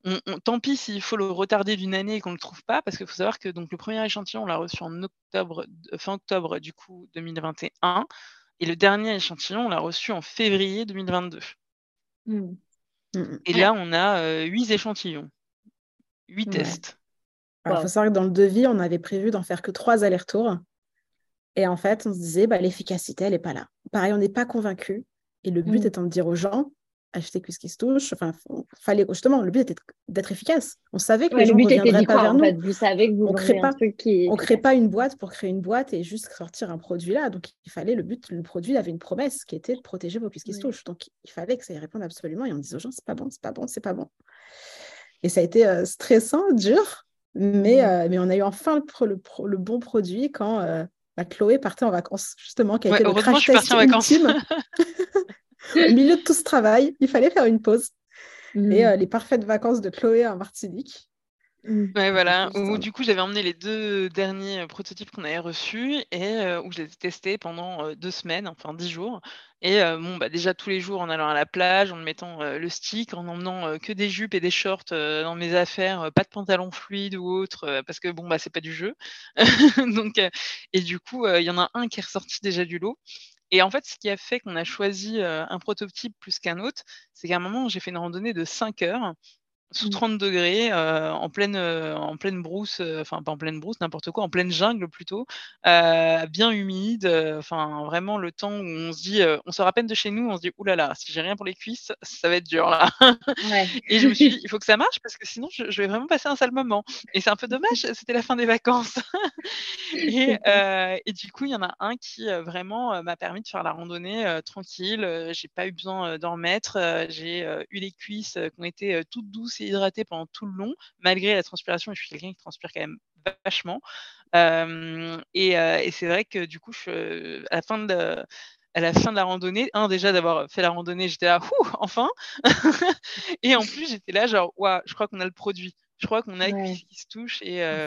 [0.04, 2.62] on- on- tant pis s'il faut le retarder d'une année et qu'on ne le trouve
[2.64, 5.66] pas, parce qu'il faut savoir que donc, le premier échantillon, on l'a reçu en octobre,
[5.92, 8.06] euh, fin octobre du coup 2021,
[8.60, 11.40] et le dernier échantillon, on l'a reçu en février 2022.
[12.26, 12.54] Mm.
[13.14, 13.40] Mm, mm.
[13.46, 15.28] Et là, on a euh, huit échantillons,
[16.28, 16.58] huit Ouais.
[16.58, 16.98] tests.
[17.68, 17.82] Il Wow.
[17.82, 20.56] faut savoir que dans le devis, on avait prévu d'en faire que trois allers-retours.
[21.56, 23.66] Et en fait, on se disait, bah, l'efficacité, elle n'est pas là.
[23.90, 25.04] Pareil, on n'est pas convaincu.
[25.44, 25.86] Et le but Mm.
[25.86, 26.70] étant de dire aux gens,
[27.14, 28.12] achetez Cuisse qui se touche.
[28.12, 28.32] Enfin,
[28.78, 29.74] fallait, justement, le but était
[30.08, 30.76] d'être efficace.
[30.92, 32.44] On savait que Ouais, les le gens ne reviendraient pas vers nous.
[32.44, 32.52] fait.
[32.52, 35.50] Vous savez que vous On crée pas- qui On crée pas une boîte pour créer
[35.50, 37.30] une boîte et juste sortir un produit là.
[37.30, 40.28] Donc, il fallait, le but, le produit avait une promesse qui était de protéger vos
[40.30, 40.84] cuisses qui se touchent.
[40.84, 42.44] Donc, il fallait que ça y réponde absolument.
[42.44, 44.08] Et on disait aux gens, c'est pas bon, c'est pas bon, c'est pas bon.
[45.24, 47.84] Et ça a été euh, stressant, dur, mais, Mm.
[47.84, 50.84] euh, mais on a eu enfin le, pro- le, pro- le bon produit quand euh,
[51.16, 53.76] bah, Chloé partait en vacances, justement, qui a Ouais, été le crash test partie en
[53.76, 54.10] vacances.
[54.10, 54.34] ultime.
[55.76, 57.90] Au milieu de tout ce travail, il fallait faire une pause.
[58.54, 58.72] Mm.
[58.72, 61.08] Et euh, les parfaites vacances de Chloé en Martinique.
[61.64, 61.86] Mm.
[61.96, 62.50] Ouais, voilà.
[62.54, 66.62] Où du coup, j'avais emmené les deux derniers euh, prototypes qu'on avait reçus et euh,
[66.62, 69.20] où je les ai testés pendant euh, deux semaines, enfin dix jours.
[69.60, 72.40] Et euh, bon, bah, déjà tous les jours en allant à la plage, en mettant
[72.42, 75.54] euh, le stick, en emmenant euh, que des jupes et des shorts euh, dans mes
[75.56, 78.60] affaires, euh, pas de pantalon fluide ou autre, euh, parce que bon, bah, c'est pas
[78.60, 78.94] du jeu.
[79.94, 80.30] Donc, euh,
[80.72, 82.98] et du coup, euh, il y en a un qui est ressorti déjà du lot.
[83.50, 86.58] Et en fait, ce qui a fait qu'on a choisi euh, un prototype plus qu'un
[86.60, 86.82] autre,
[87.14, 89.14] c'est qu'à un moment, j'ai fait une randonnée de 5 heures
[89.70, 89.90] sous Mm.
[89.90, 93.80] 30 degrés, euh, en, pleine, euh, en pleine brousse, euh, enfin pas en pleine brousse,
[93.80, 95.26] n'importe quoi, en pleine jungle plutôt,
[95.64, 97.06] bien humide,
[97.38, 100.28] enfin vraiment le temps où on se dit, on sort à peine de chez nous,
[100.30, 102.90] on se dit, oulala, si j'ai rien pour les cuisses, ça va être dur là.
[103.00, 103.66] Ouais.
[103.88, 105.82] Et je me suis dit, il faut que ça marche parce que sinon je, je
[105.82, 106.84] vais vraiment passer un sale moment.
[107.14, 108.98] Et c'est un peu dommage, c'était la fin des vacances.
[109.94, 110.38] et,
[111.06, 113.72] et du coup, il y en a un qui vraiment m'a permis de faire la
[113.72, 115.30] randonnée tranquille.
[115.32, 116.76] J'ai pas eu besoin d'en remettre.
[116.76, 117.40] Euh, j'ai
[117.70, 121.34] eu les cuisses qui ont été toutes douces et hydratées pendant tout le long, malgré
[121.34, 121.92] la transpiration.
[121.92, 122.98] Et je suis quelqu'un qui transpire quand même
[123.44, 123.80] vachement.
[124.34, 128.24] Euh, et, euh, et c'est vrai que du coup, je, à la fin de
[128.74, 131.68] à la fin de la randonnée, un déjà d'avoir fait la randonnée, j'étais là, Ouh,
[131.80, 132.08] enfin.
[133.42, 135.74] et en plus, j'étais là, genre, waouh, je crois qu'on a le produit.
[135.96, 136.74] Je crois qu'on a Ouais.
[136.74, 137.42] qui se touche.
[137.42, 137.86] Et, euh,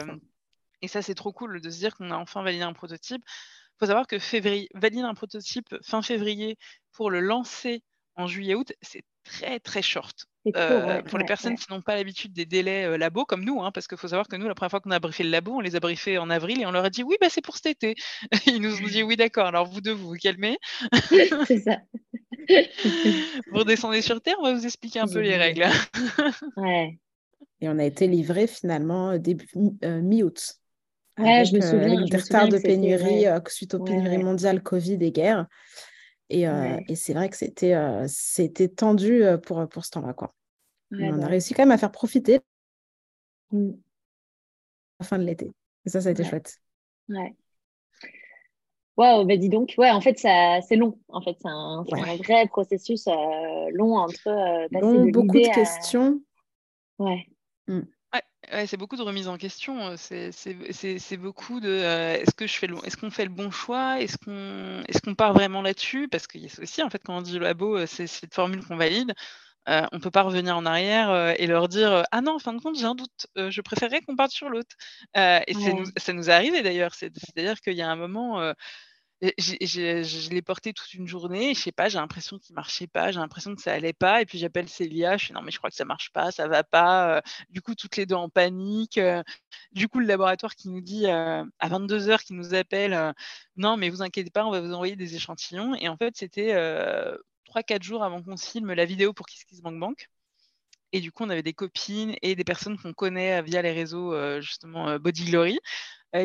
[0.82, 3.22] et ça, c'est trop cool de se dire qu'on a enfin validé un prototype.
[3.24, 6.58] Il faut savoir que février, valider un prototype fin février
[6.92, 7.82] pour le lancer
[8.16, 10.26] en juillet-août, c'est très très short.
[10.56, 11.58] Euh, ouais, pour les personnes ouais.
[11.58, 14.26] qui n'ont pas l'habitude des délais euh, labo comme nous, hein, parce qu'il faut savoir
[14.26, 16.30] que nous, la première fois qu'on a briefé le labo, on les a briefés en
[16.30, 17.94] avril et on leur a dit oui, bah, c'est pour cet été.
[18.46, 20.58] Ils nous ont dit oui, d'accord, alors vous deux, vous vous calmez.
[21.46, 21.78] C'est ça.
[22.48, 25.66] vous redescendez sur Terre, on va vous expliquer un peu les règles.
[26.56, 26.98] Ouais.
[27.60, 30.54] Et on a été livré finalement début mi- euh, mi-août.
[31.18, 33.92] Ouais, je me euh, souviens, avec je des retards de pénurie euh, suite aux Ouais,
[33.92, 35.46] pénuries mondiales, Covid et guerre.
[36.32, 36.84] Et, euh, Ouais.
[36.88, 40.14] et c'est vrai que c'était euh, c'était tendu euh, pour, pour ce temps-là.
[40.14, 40.34] Quoi.
[40.92, 41.28] Ouais, Mais on bah a ouais.
[41.28, 42.40] réussi quand même à faire profiter
[43.52, 43.82] Mm.
[45.00, 45.50] la fin de l'été.
[45.84, 46.30] Et ça, ça a été Ouais.
[46.30, 46.58] chouette.
[47.08, 47.36] Ouais.
[48.96, 50.98] Waouh, bah dis donc, ouais, en fait, ça, c'est long.
[51.08, 52.02] En fait, c'est un, c'est Ouais.
[52.02, 53.12] un vrai processus euh,
[53.72, 55.54] long entre euh, passer Long, de beaucoup de à...
[55.54, 56.20] questions.
[56.98, 57.26] Ouais.
[57.68, 57.82] Ouais,
[58.52, 59.96] ouais, c'est beaucoup de remise en question.
[59.96, 64.16] C'est beaucoup de euh, est-ce que je fais est-ce qu'on fait le bon choix Est-ce
[64.18, 66.08] qu'on est-ce qu'on part vraiment là-dessus?
[66.08, 68.64] Parce qu'il y a ça aussi, en fait, quand on dit labo, c'est cette formule
[68.64, 69.12] qu'on valide.
[69.68, 72.38] Euh, on peut pas revenir en arrière euh, et leur dire euh, ah non, en
[72.40, 73.26] fin de compte, j'ai un doute.
[73.36, 74.74] je préférerais qu'on parte sur l'autre.
[75.14, 76.94] Et nous, ça nous est arrivé d'ailleurs.
[76.94, 78.52] C'est- C'est-à-dire qu'il y a un moment.
[79.38, 83.20] Je l'ai porté toute une journée, je sais pas, j'ai l'impression qu'il marchait pas, j'ai
[83.20, 85.70] l'impression que ça allait pas, et puis j'appelle Célia, je fais non mais je crois
[85.70, 88.98] que ça marche pas, ça va pas, du coup toutes les deux en panique,
[89.72, 93.14] du coup le laboratoire qui nous dit à 22h qui nous appelle,
[93.56, 96.54] non mais vous inquiétez pas, on va vous envoyer des échantillons, et en fait c'était
[96.54, 97.16] euh,
[97.54, 100.08] 3-4 jours avant qu'on filme la vidéo pour Kiss Kiss Bank Bank,
[100.92, 104.40] Et du coup, on avait des copines et des personnes qu'on connaît via les réseaux,
[104.40, 105.58] justement, Body Glory,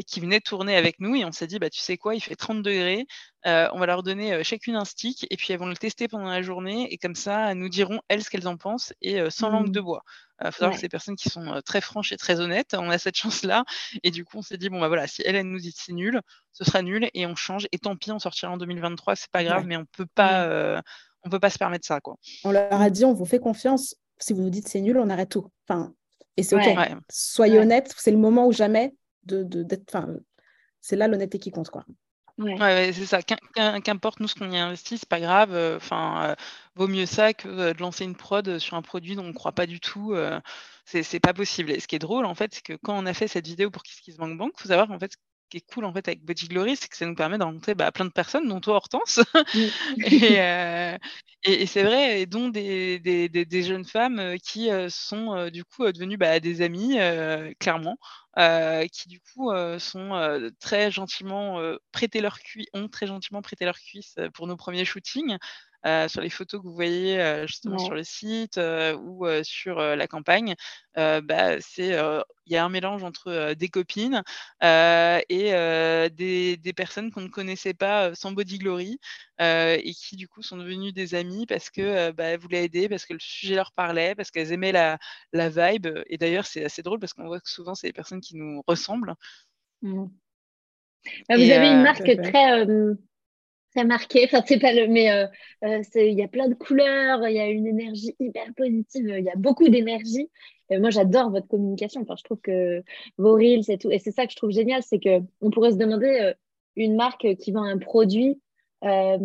[0.05, 1.15] qui venaient tourner avec nous.
[1.15, 3.05] Et on s'est dit, bah, tu sais quoi, il fait 30 degrés,
[3.45, 6.41] on va leur donner chacune un stick et puis elles vont le tester pendant la
[6.41, 6.91] journée.
[6.91, 9.79] Et comme ça, elles nous diront, elles, ce qu'elles en pensent et sans langue de
[9.79, 9.83] mmh.
[9.83, 10.03] bois.
[10.41, 12.75] Il faut savoir que c'est des personnes qui sont très franches et très honnêtes.
[12.77, 13.63] On a cette chance-là.
[14.03, 16.21] Et du coup, on s'est dit, bon, bah voilà, si elle, nous dit c'est nul,
[16.53, 17.67] ce sera nul et on change.
[17.71, 20.81] Et tant pis, on sortira en 2023, c'est pas grave, mais on peut pas.
[21.23, 22.01] on peut pas se permettre ça.
[22.01, 22.17] Quoi.
[22.43, 25.09] On leur a dit, on vous fait confiance, si vous nous dites c'est nul, on
[25.09, 25.49] arrête tout.
[25.67, 25.93] Enfin,
[26.37, 26.77] et c'est OK.
[27.09, 28.93] Soyez honnête, c'est le moment ou jamais
[29.27, 29.83] de, d'être.
[29.93, 30.13] Enfin,
[30.81, 31.85] c'est là l'honnêteté qui compte, quoi.
[32.37, 33.21] Ouais, c'est ça.
[33.23, 35.53] Qu'importe nous ce qu'on y investit, c'est pas grave.
[35.53, 36.35] Euh, enfin, euh,
[36.75, 39.33] vaut mieux ça que euh, de lancer une prod sur un produit dont on ne
[39.33, 40.15] croit pas du tout.
[40.85, 41.71] c'est pas possible.
[41.71, 43.71] Et ce qui est drôle, en fait, c'est que quand on a fait cette vidéo
[43.71, 45.13] pour Kiss Kiss Bank Bank, faut savoir en fait,
[45.49, 47.75] qui est cool en fait avec Body Glory, c'est que ça nous permet de rencontrer
[47.75, 49.19] bah, plein de personnes, dont toi Hortense.
[50.37, 50.97] Euh,
[51.43, 55.85] et, c'est vrai, et dont des, des, jeunes femmes euh, qui euh, sont du coup
[55.91, 56.97] devenues bah, des amies,
[57.59, 57.97] clairement,
[58.91, 61.59] qui du coup sont très gentiment
[61.91, 65.37] prêté leur cuisse, ont très gentiment prêté leur cuisse pour nos premiers shootings.
[65.87, 69.79] Euh, sur les photos que vous voyez euh, justement sur le site euh, ou sur
[69.79, 70.55] la campagne,
[70.95, 71.95] bah, c'est
[72.45, 74.23] il y a un mélange entre des copines
[74.61, 78.99] et des, personnes qu'on ne connaissait pas sans Body Glory
[79.39, 83.05] et qui du coup sont devenues des amies parce que bah, elles voulaient aider, parce
[83.05, 84.97] que le sujet leur parlait, parce qu'elles aimaient la,
[85.31, 85.87] la vibe.
[86.07, 88.61] Et d'ailleurs, c'est assez drôle parce qu'on voit que souvent, c'est des personnes qui nous
[88.67, 89.13] ressemblent.
[89.83, 90.05] Mmh.
[91.29, 92.65] Bah, vous avez une marque très
[93.83, 94.25] marqué.
[94.25, 95.25] Enfin, c'est pas le, mais euh,
[95.63, 99.23] euh, il y a plein de couleurs, il y a une énergie hyper positive, il
[99.23, 100.29] y a beaucoup d'énergie.
[100.69, 102.01] moi, j'adore votre communication.
[102.01, 102.83] Enfin, je trouve que
[103.17, 105.71] vos reels et tout, et c'est ça que je trouve génial, c'est que on pourrait
[105.71, 106.33] se demander euh,
[106.75, 108.39] une marque qui vend un produit
[108.83, 109.17] euh,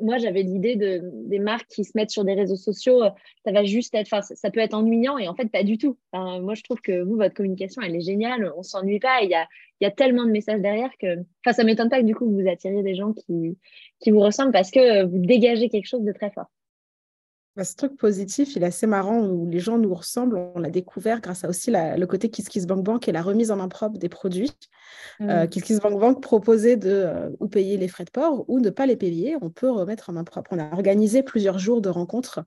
[0.00, 3.10] moi, j'avais l'idée de, des marques qui se mettent sur des réseaux sociaux, euh,
[3.44, 5.96] ça va juste être, enfin, ça peut être ennuyant et en fait, pas du tout.
[6.12, 9.22] moi, je trouve que vous, votre communication, elle est géniale, on s'ennuie pas.
[9.22, 9.46] Il y a,
[9.80, 12.48] y a tellement de messages derrière que, enfin, ça m'étonne pas que du coup, vous
[12.48, 13.56] attiriez des gens qui,
[14.00, 16.50] qui vous ressemblent parce que vous dégagez quelque chose de très fort.
[17.58, 20.38] Bah, ce truc positif, il est assez marrant où les gens nous ressemblent.
[20.54, 23.98] On l'a découvert grâce à aussi le côté KissKissBankBank et la remise en main propre
[23.98, 24.52] des produits.
[25.18, 25.28] Mmh.
[25.28, 28.94] Euh, KissKissBankBank proposait de euh, ou payer les frais de port ou ne pas les
[28.94, 29.36] payer.
[29.42, 30.52] On peut remettre en main propre.
[30.52, 32.44] On a organisé plusieurs jours de rencontres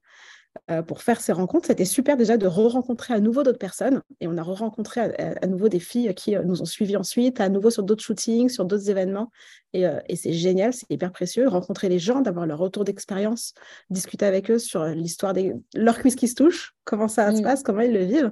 [0.70, 1.68] euh, pour faire ces rencontres.
[1.68, 4.02] C'était super déjà de re-rencontrer à nouveau d'autres personnes.
[4.20, 7.48] Et on a re-rencontré à, nouveau des filles qui euh, nous ont suivis ensuite, à
[7.48, 9.32] nouveau sur d'autres shootings, sur d'autres événements.
[9.72, 11.48] Et, euh, c'est génial, c'est hyper précieux.
[11.48, 13.54] Rencontrer les gens, d'avoir leur retour d'expérience,
[13.90, 17.44] discuter avec eux sur l'histoire de leur cuisse qui se touche, comment ça se mmh.
[17.44, 18.32] passe, comment ils le vivent.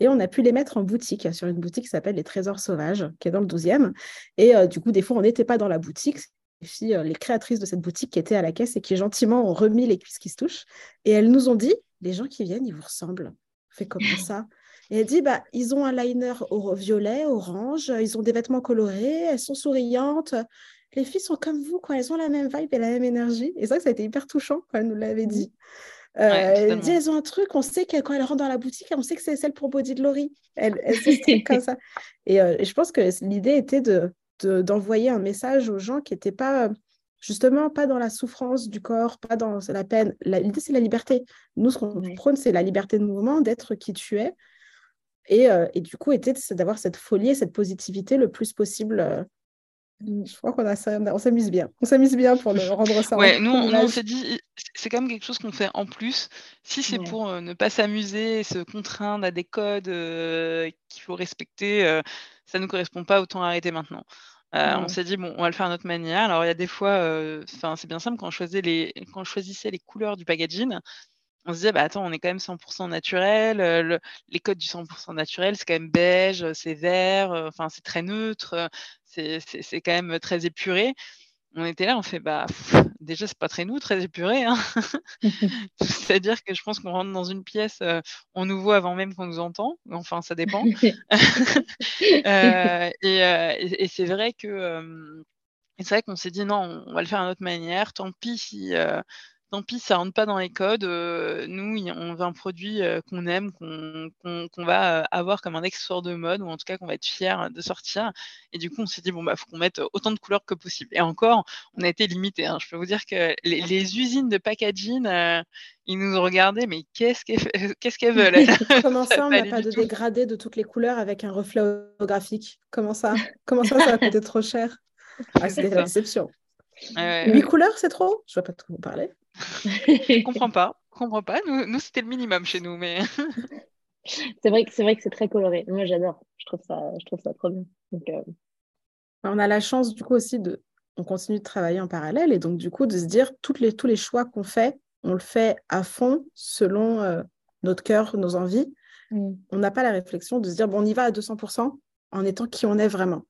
[0.00, 2.60] Et on a pu les mettre en boutique, sur une boutique qui s'appelle Les Trésors
[2.60, 3.92] Sauvages, qui est dans le 12e.
[4.36, 6.18] Et du coup, des fois, on n'était pas dans la boutique,
[6.66, 9.48] filles, euh, les créatrices de cette boutique qui étaient à la caisse et qui gentiment
[9.48, 10.64] ont remis les cuisses qui se touchent.
[11.04, 13.32] Et elles nous ont dit, les gens qui viennent, ils vous ressemblent.
[13.70, 14.46] Fait comme ça?
[14.90, 18.60] Et elle dit, bah, ils ont un liner au violet, orange, ils ont des vêtements
[18.60, 20.34] colorés, elles sont souriantes.
[20.94, 21.98] Les filles sont comme vous, quoi.
[21.98, 23.52] elles ont la même vibe et la même énergie.
[23.56, 25.30] Et ça, ça a été hyper touchant quand elle nous l'avait mmh.
[25.30, 25.52] dit.
[26.18, 28.58] Euh, elle dit, elles ont un truc, on sait que quand elles rentrent dans la
[28.58, 30.32] boutique, on sait que c'est celle pour Body Glory.
[30.56, 31.76] Elles, elles comme ça.
[32.26, 34.12] Et, euh, et, je pense que l'idée était de,
[34.46, 36.70] d'envoyer un message aux gens qui n'étaient pas
[37.20, 40.14] justement pas dans la souffrance du corps, pas dans la peine.
[40.24, 41.24] L'idée, c'est la liberté.
[41.56, 44.34] Nous, ce qu'on prône, c'est la liberté de mouvement, d'être qui tu es.
[45.26, 49.00] Et, euh, et du coup, était d'avoir cette folie et cette positivité le plus possible.
[49.00, 49.24] Euh.
[50.00, 51.68] Je crois qu'on on s'amuse bien.
[51.82, 53.16] On s'amuse bien pour le rendre ça.
[53.16, 54.40] Ouais, nous, on, s'est dit,
[54.74, 56.28] c'est quand même quelque chose qu'on fait en plus.
[56.62, 59.90] Si c'est pour euh, ne pas s'amuser, se contraindre à des codes
[60.88, 62.00] qu'il faut respecter,
[62.48, 64.04] ça ne nous correspond pas, autant arrêter maintenant.
[64.54, 66.24] Euh, on s'est dit, bon, on va le faire à notre manière.
[66.24, 69.22] Alors, il y a des fois, euh, c'est bien simple, quand on, choisissait les, quand
[69.64, 70.78] les couleurs du packaging,
[71.44, 73.60] on se disait, bah attends, on est quand même 100% naturel.
[73.60, 78.02] Euh, les codes du 100% naturel, c'est quand même beige, c'est vert, enfin, c'est très
[78.02, 78.70] neutre,
[79.04, 79.40] c'est
[79.82, 80.94] quand même très épuré
[81.54, 82.46] on était là, on fait bah
[83.00, 84.44] déjà c'est pas très nous, très épuré.
[84.44, 84.56] Hein.
[85.80, 88.00] C'est-à-dire que je pense qu'on rentre dans une pièce, euh,
[88.34, 89.78] on nous voit avant même qu'on nous entend.
[89.90, 90.64] Enfin, ça dépend.
[92.26, 95.24] Euh, euh, et, c'est vrai que
[95.78, 97.92] c'est vrai qu'on s'est dit non, on va le faire d'une autre manière.
[97.92, 98.72] Tant pis si
[99.50, 100.84] tant pis, ça rentre pas dans les codes.
[100.84, 106.42] nous, on veut un produit qu'on aime, qu'on va avoir comme un accessoire de mode,
[106.42, 108.12] ou en tout cas qu'on va être fier de sortir.
[108.52, 110.54] Et du coup, on s'est dit, bon, bah, faut qu'on mette autant de couleurs que
[110.54, 110.90] possible.
[110.92, 111.44] Et encore,
[111.74, 112.46] on a été limité.
[112.46, 112.58] Hein.
[112.60, 115.08] Je peux vous dire que les, usines de packaging,
[115.86, 118.46] ils nous ont regardé, mais qu'est-ce qu'elles veulent?
[118.82, 122.60] Comment ça, on n'a pas de dégradé de toutes les couleurs avec un reflet holographique?
[122.70, 123.14] Comment ça
[123.46, 124.76] Comment ça, ça va coûter trop cher?
[125.40, 126.30] Ah, c'est la déception.
[126.96, 128.22] Huit couleurs, c'est trop?
[128.28, 129.10] Je ne vais pas trop vous parler.
[129.86, 130.80] Je comprends pas.
[130.90, 131.40] comprends pas.
[131.46, 133.00] Nous, nous c'était le minimum chez nous, mais.
[134.04, 135.64] c'est vrai que c'est vrai que c'est très coloré.
[135.68, 136.24] Moi, j'adore.
[136.38, 137.64] Je trouve ça, je trouve ça trop bien.
[137.94, 138.22] Euh,
[139.24, 140.62] on a la chance du coup aussi de,
[140.96, 143.72] on continue de travailler en parallèle et donc du coup de se dire toutes les,
[143.72, 147.22] tous les choix qu'on fait, on le fait à fond selon euh,
[147.62, 148.72] notre cœur, nos envies.
[149.10, 149.32] Mm.
[149.50, 151.78] On n'a pas la réflexion de se dire bon, on y va à 200%
[152.10, 153.24] en étant qui on est vraiment.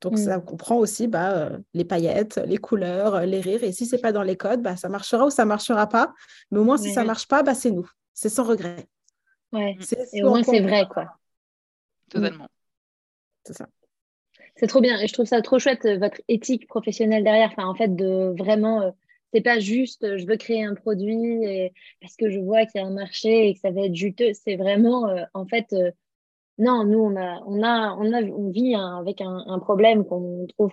[0.00, 0.16] Donc, mm.
[0.16, 3.64] ça comprend aussi bah, euh, les paillettes, les couleurs, les rires.
[3.64, 5.88] Et si ce n'est pas dans les codes, bah, ça marchera ou ça ne marchera
[5.88, 6.14] pas.
[6.50, 7.88] Mais au moins, si ça ne marche pas, bah, c'est nous.
[8.14, 8.86] C'est sans regret.
[9.52, 9.76] Ouais.
[10.12, 11.06] Et au moins, c'est vrai, quoi.
[12.10, 12.48] Totalement.
[13.44, 13.66] C'est ça.
[14.56, 14.98] C'est trop bien.
[15.00, 17.50] Et je trouve ça trop chouette, euh, votre éthique professionnelle derrière.
[17.52, 18.82] Enfin, en fait, de vraiment.
[18.82, 18.90] Euh,
[19.34, 22.84] c'est pas juste je veux créer un produit et parce que je vois qu'il y
[22.84, 24.32] a un marché et que ça va être juteux.
[24.32, 25.74] C'est vraiment, en fait,
[26.58, 30.72] non, nous, on, a, on, a, on, a, on vit avec un, problème qu'on trouve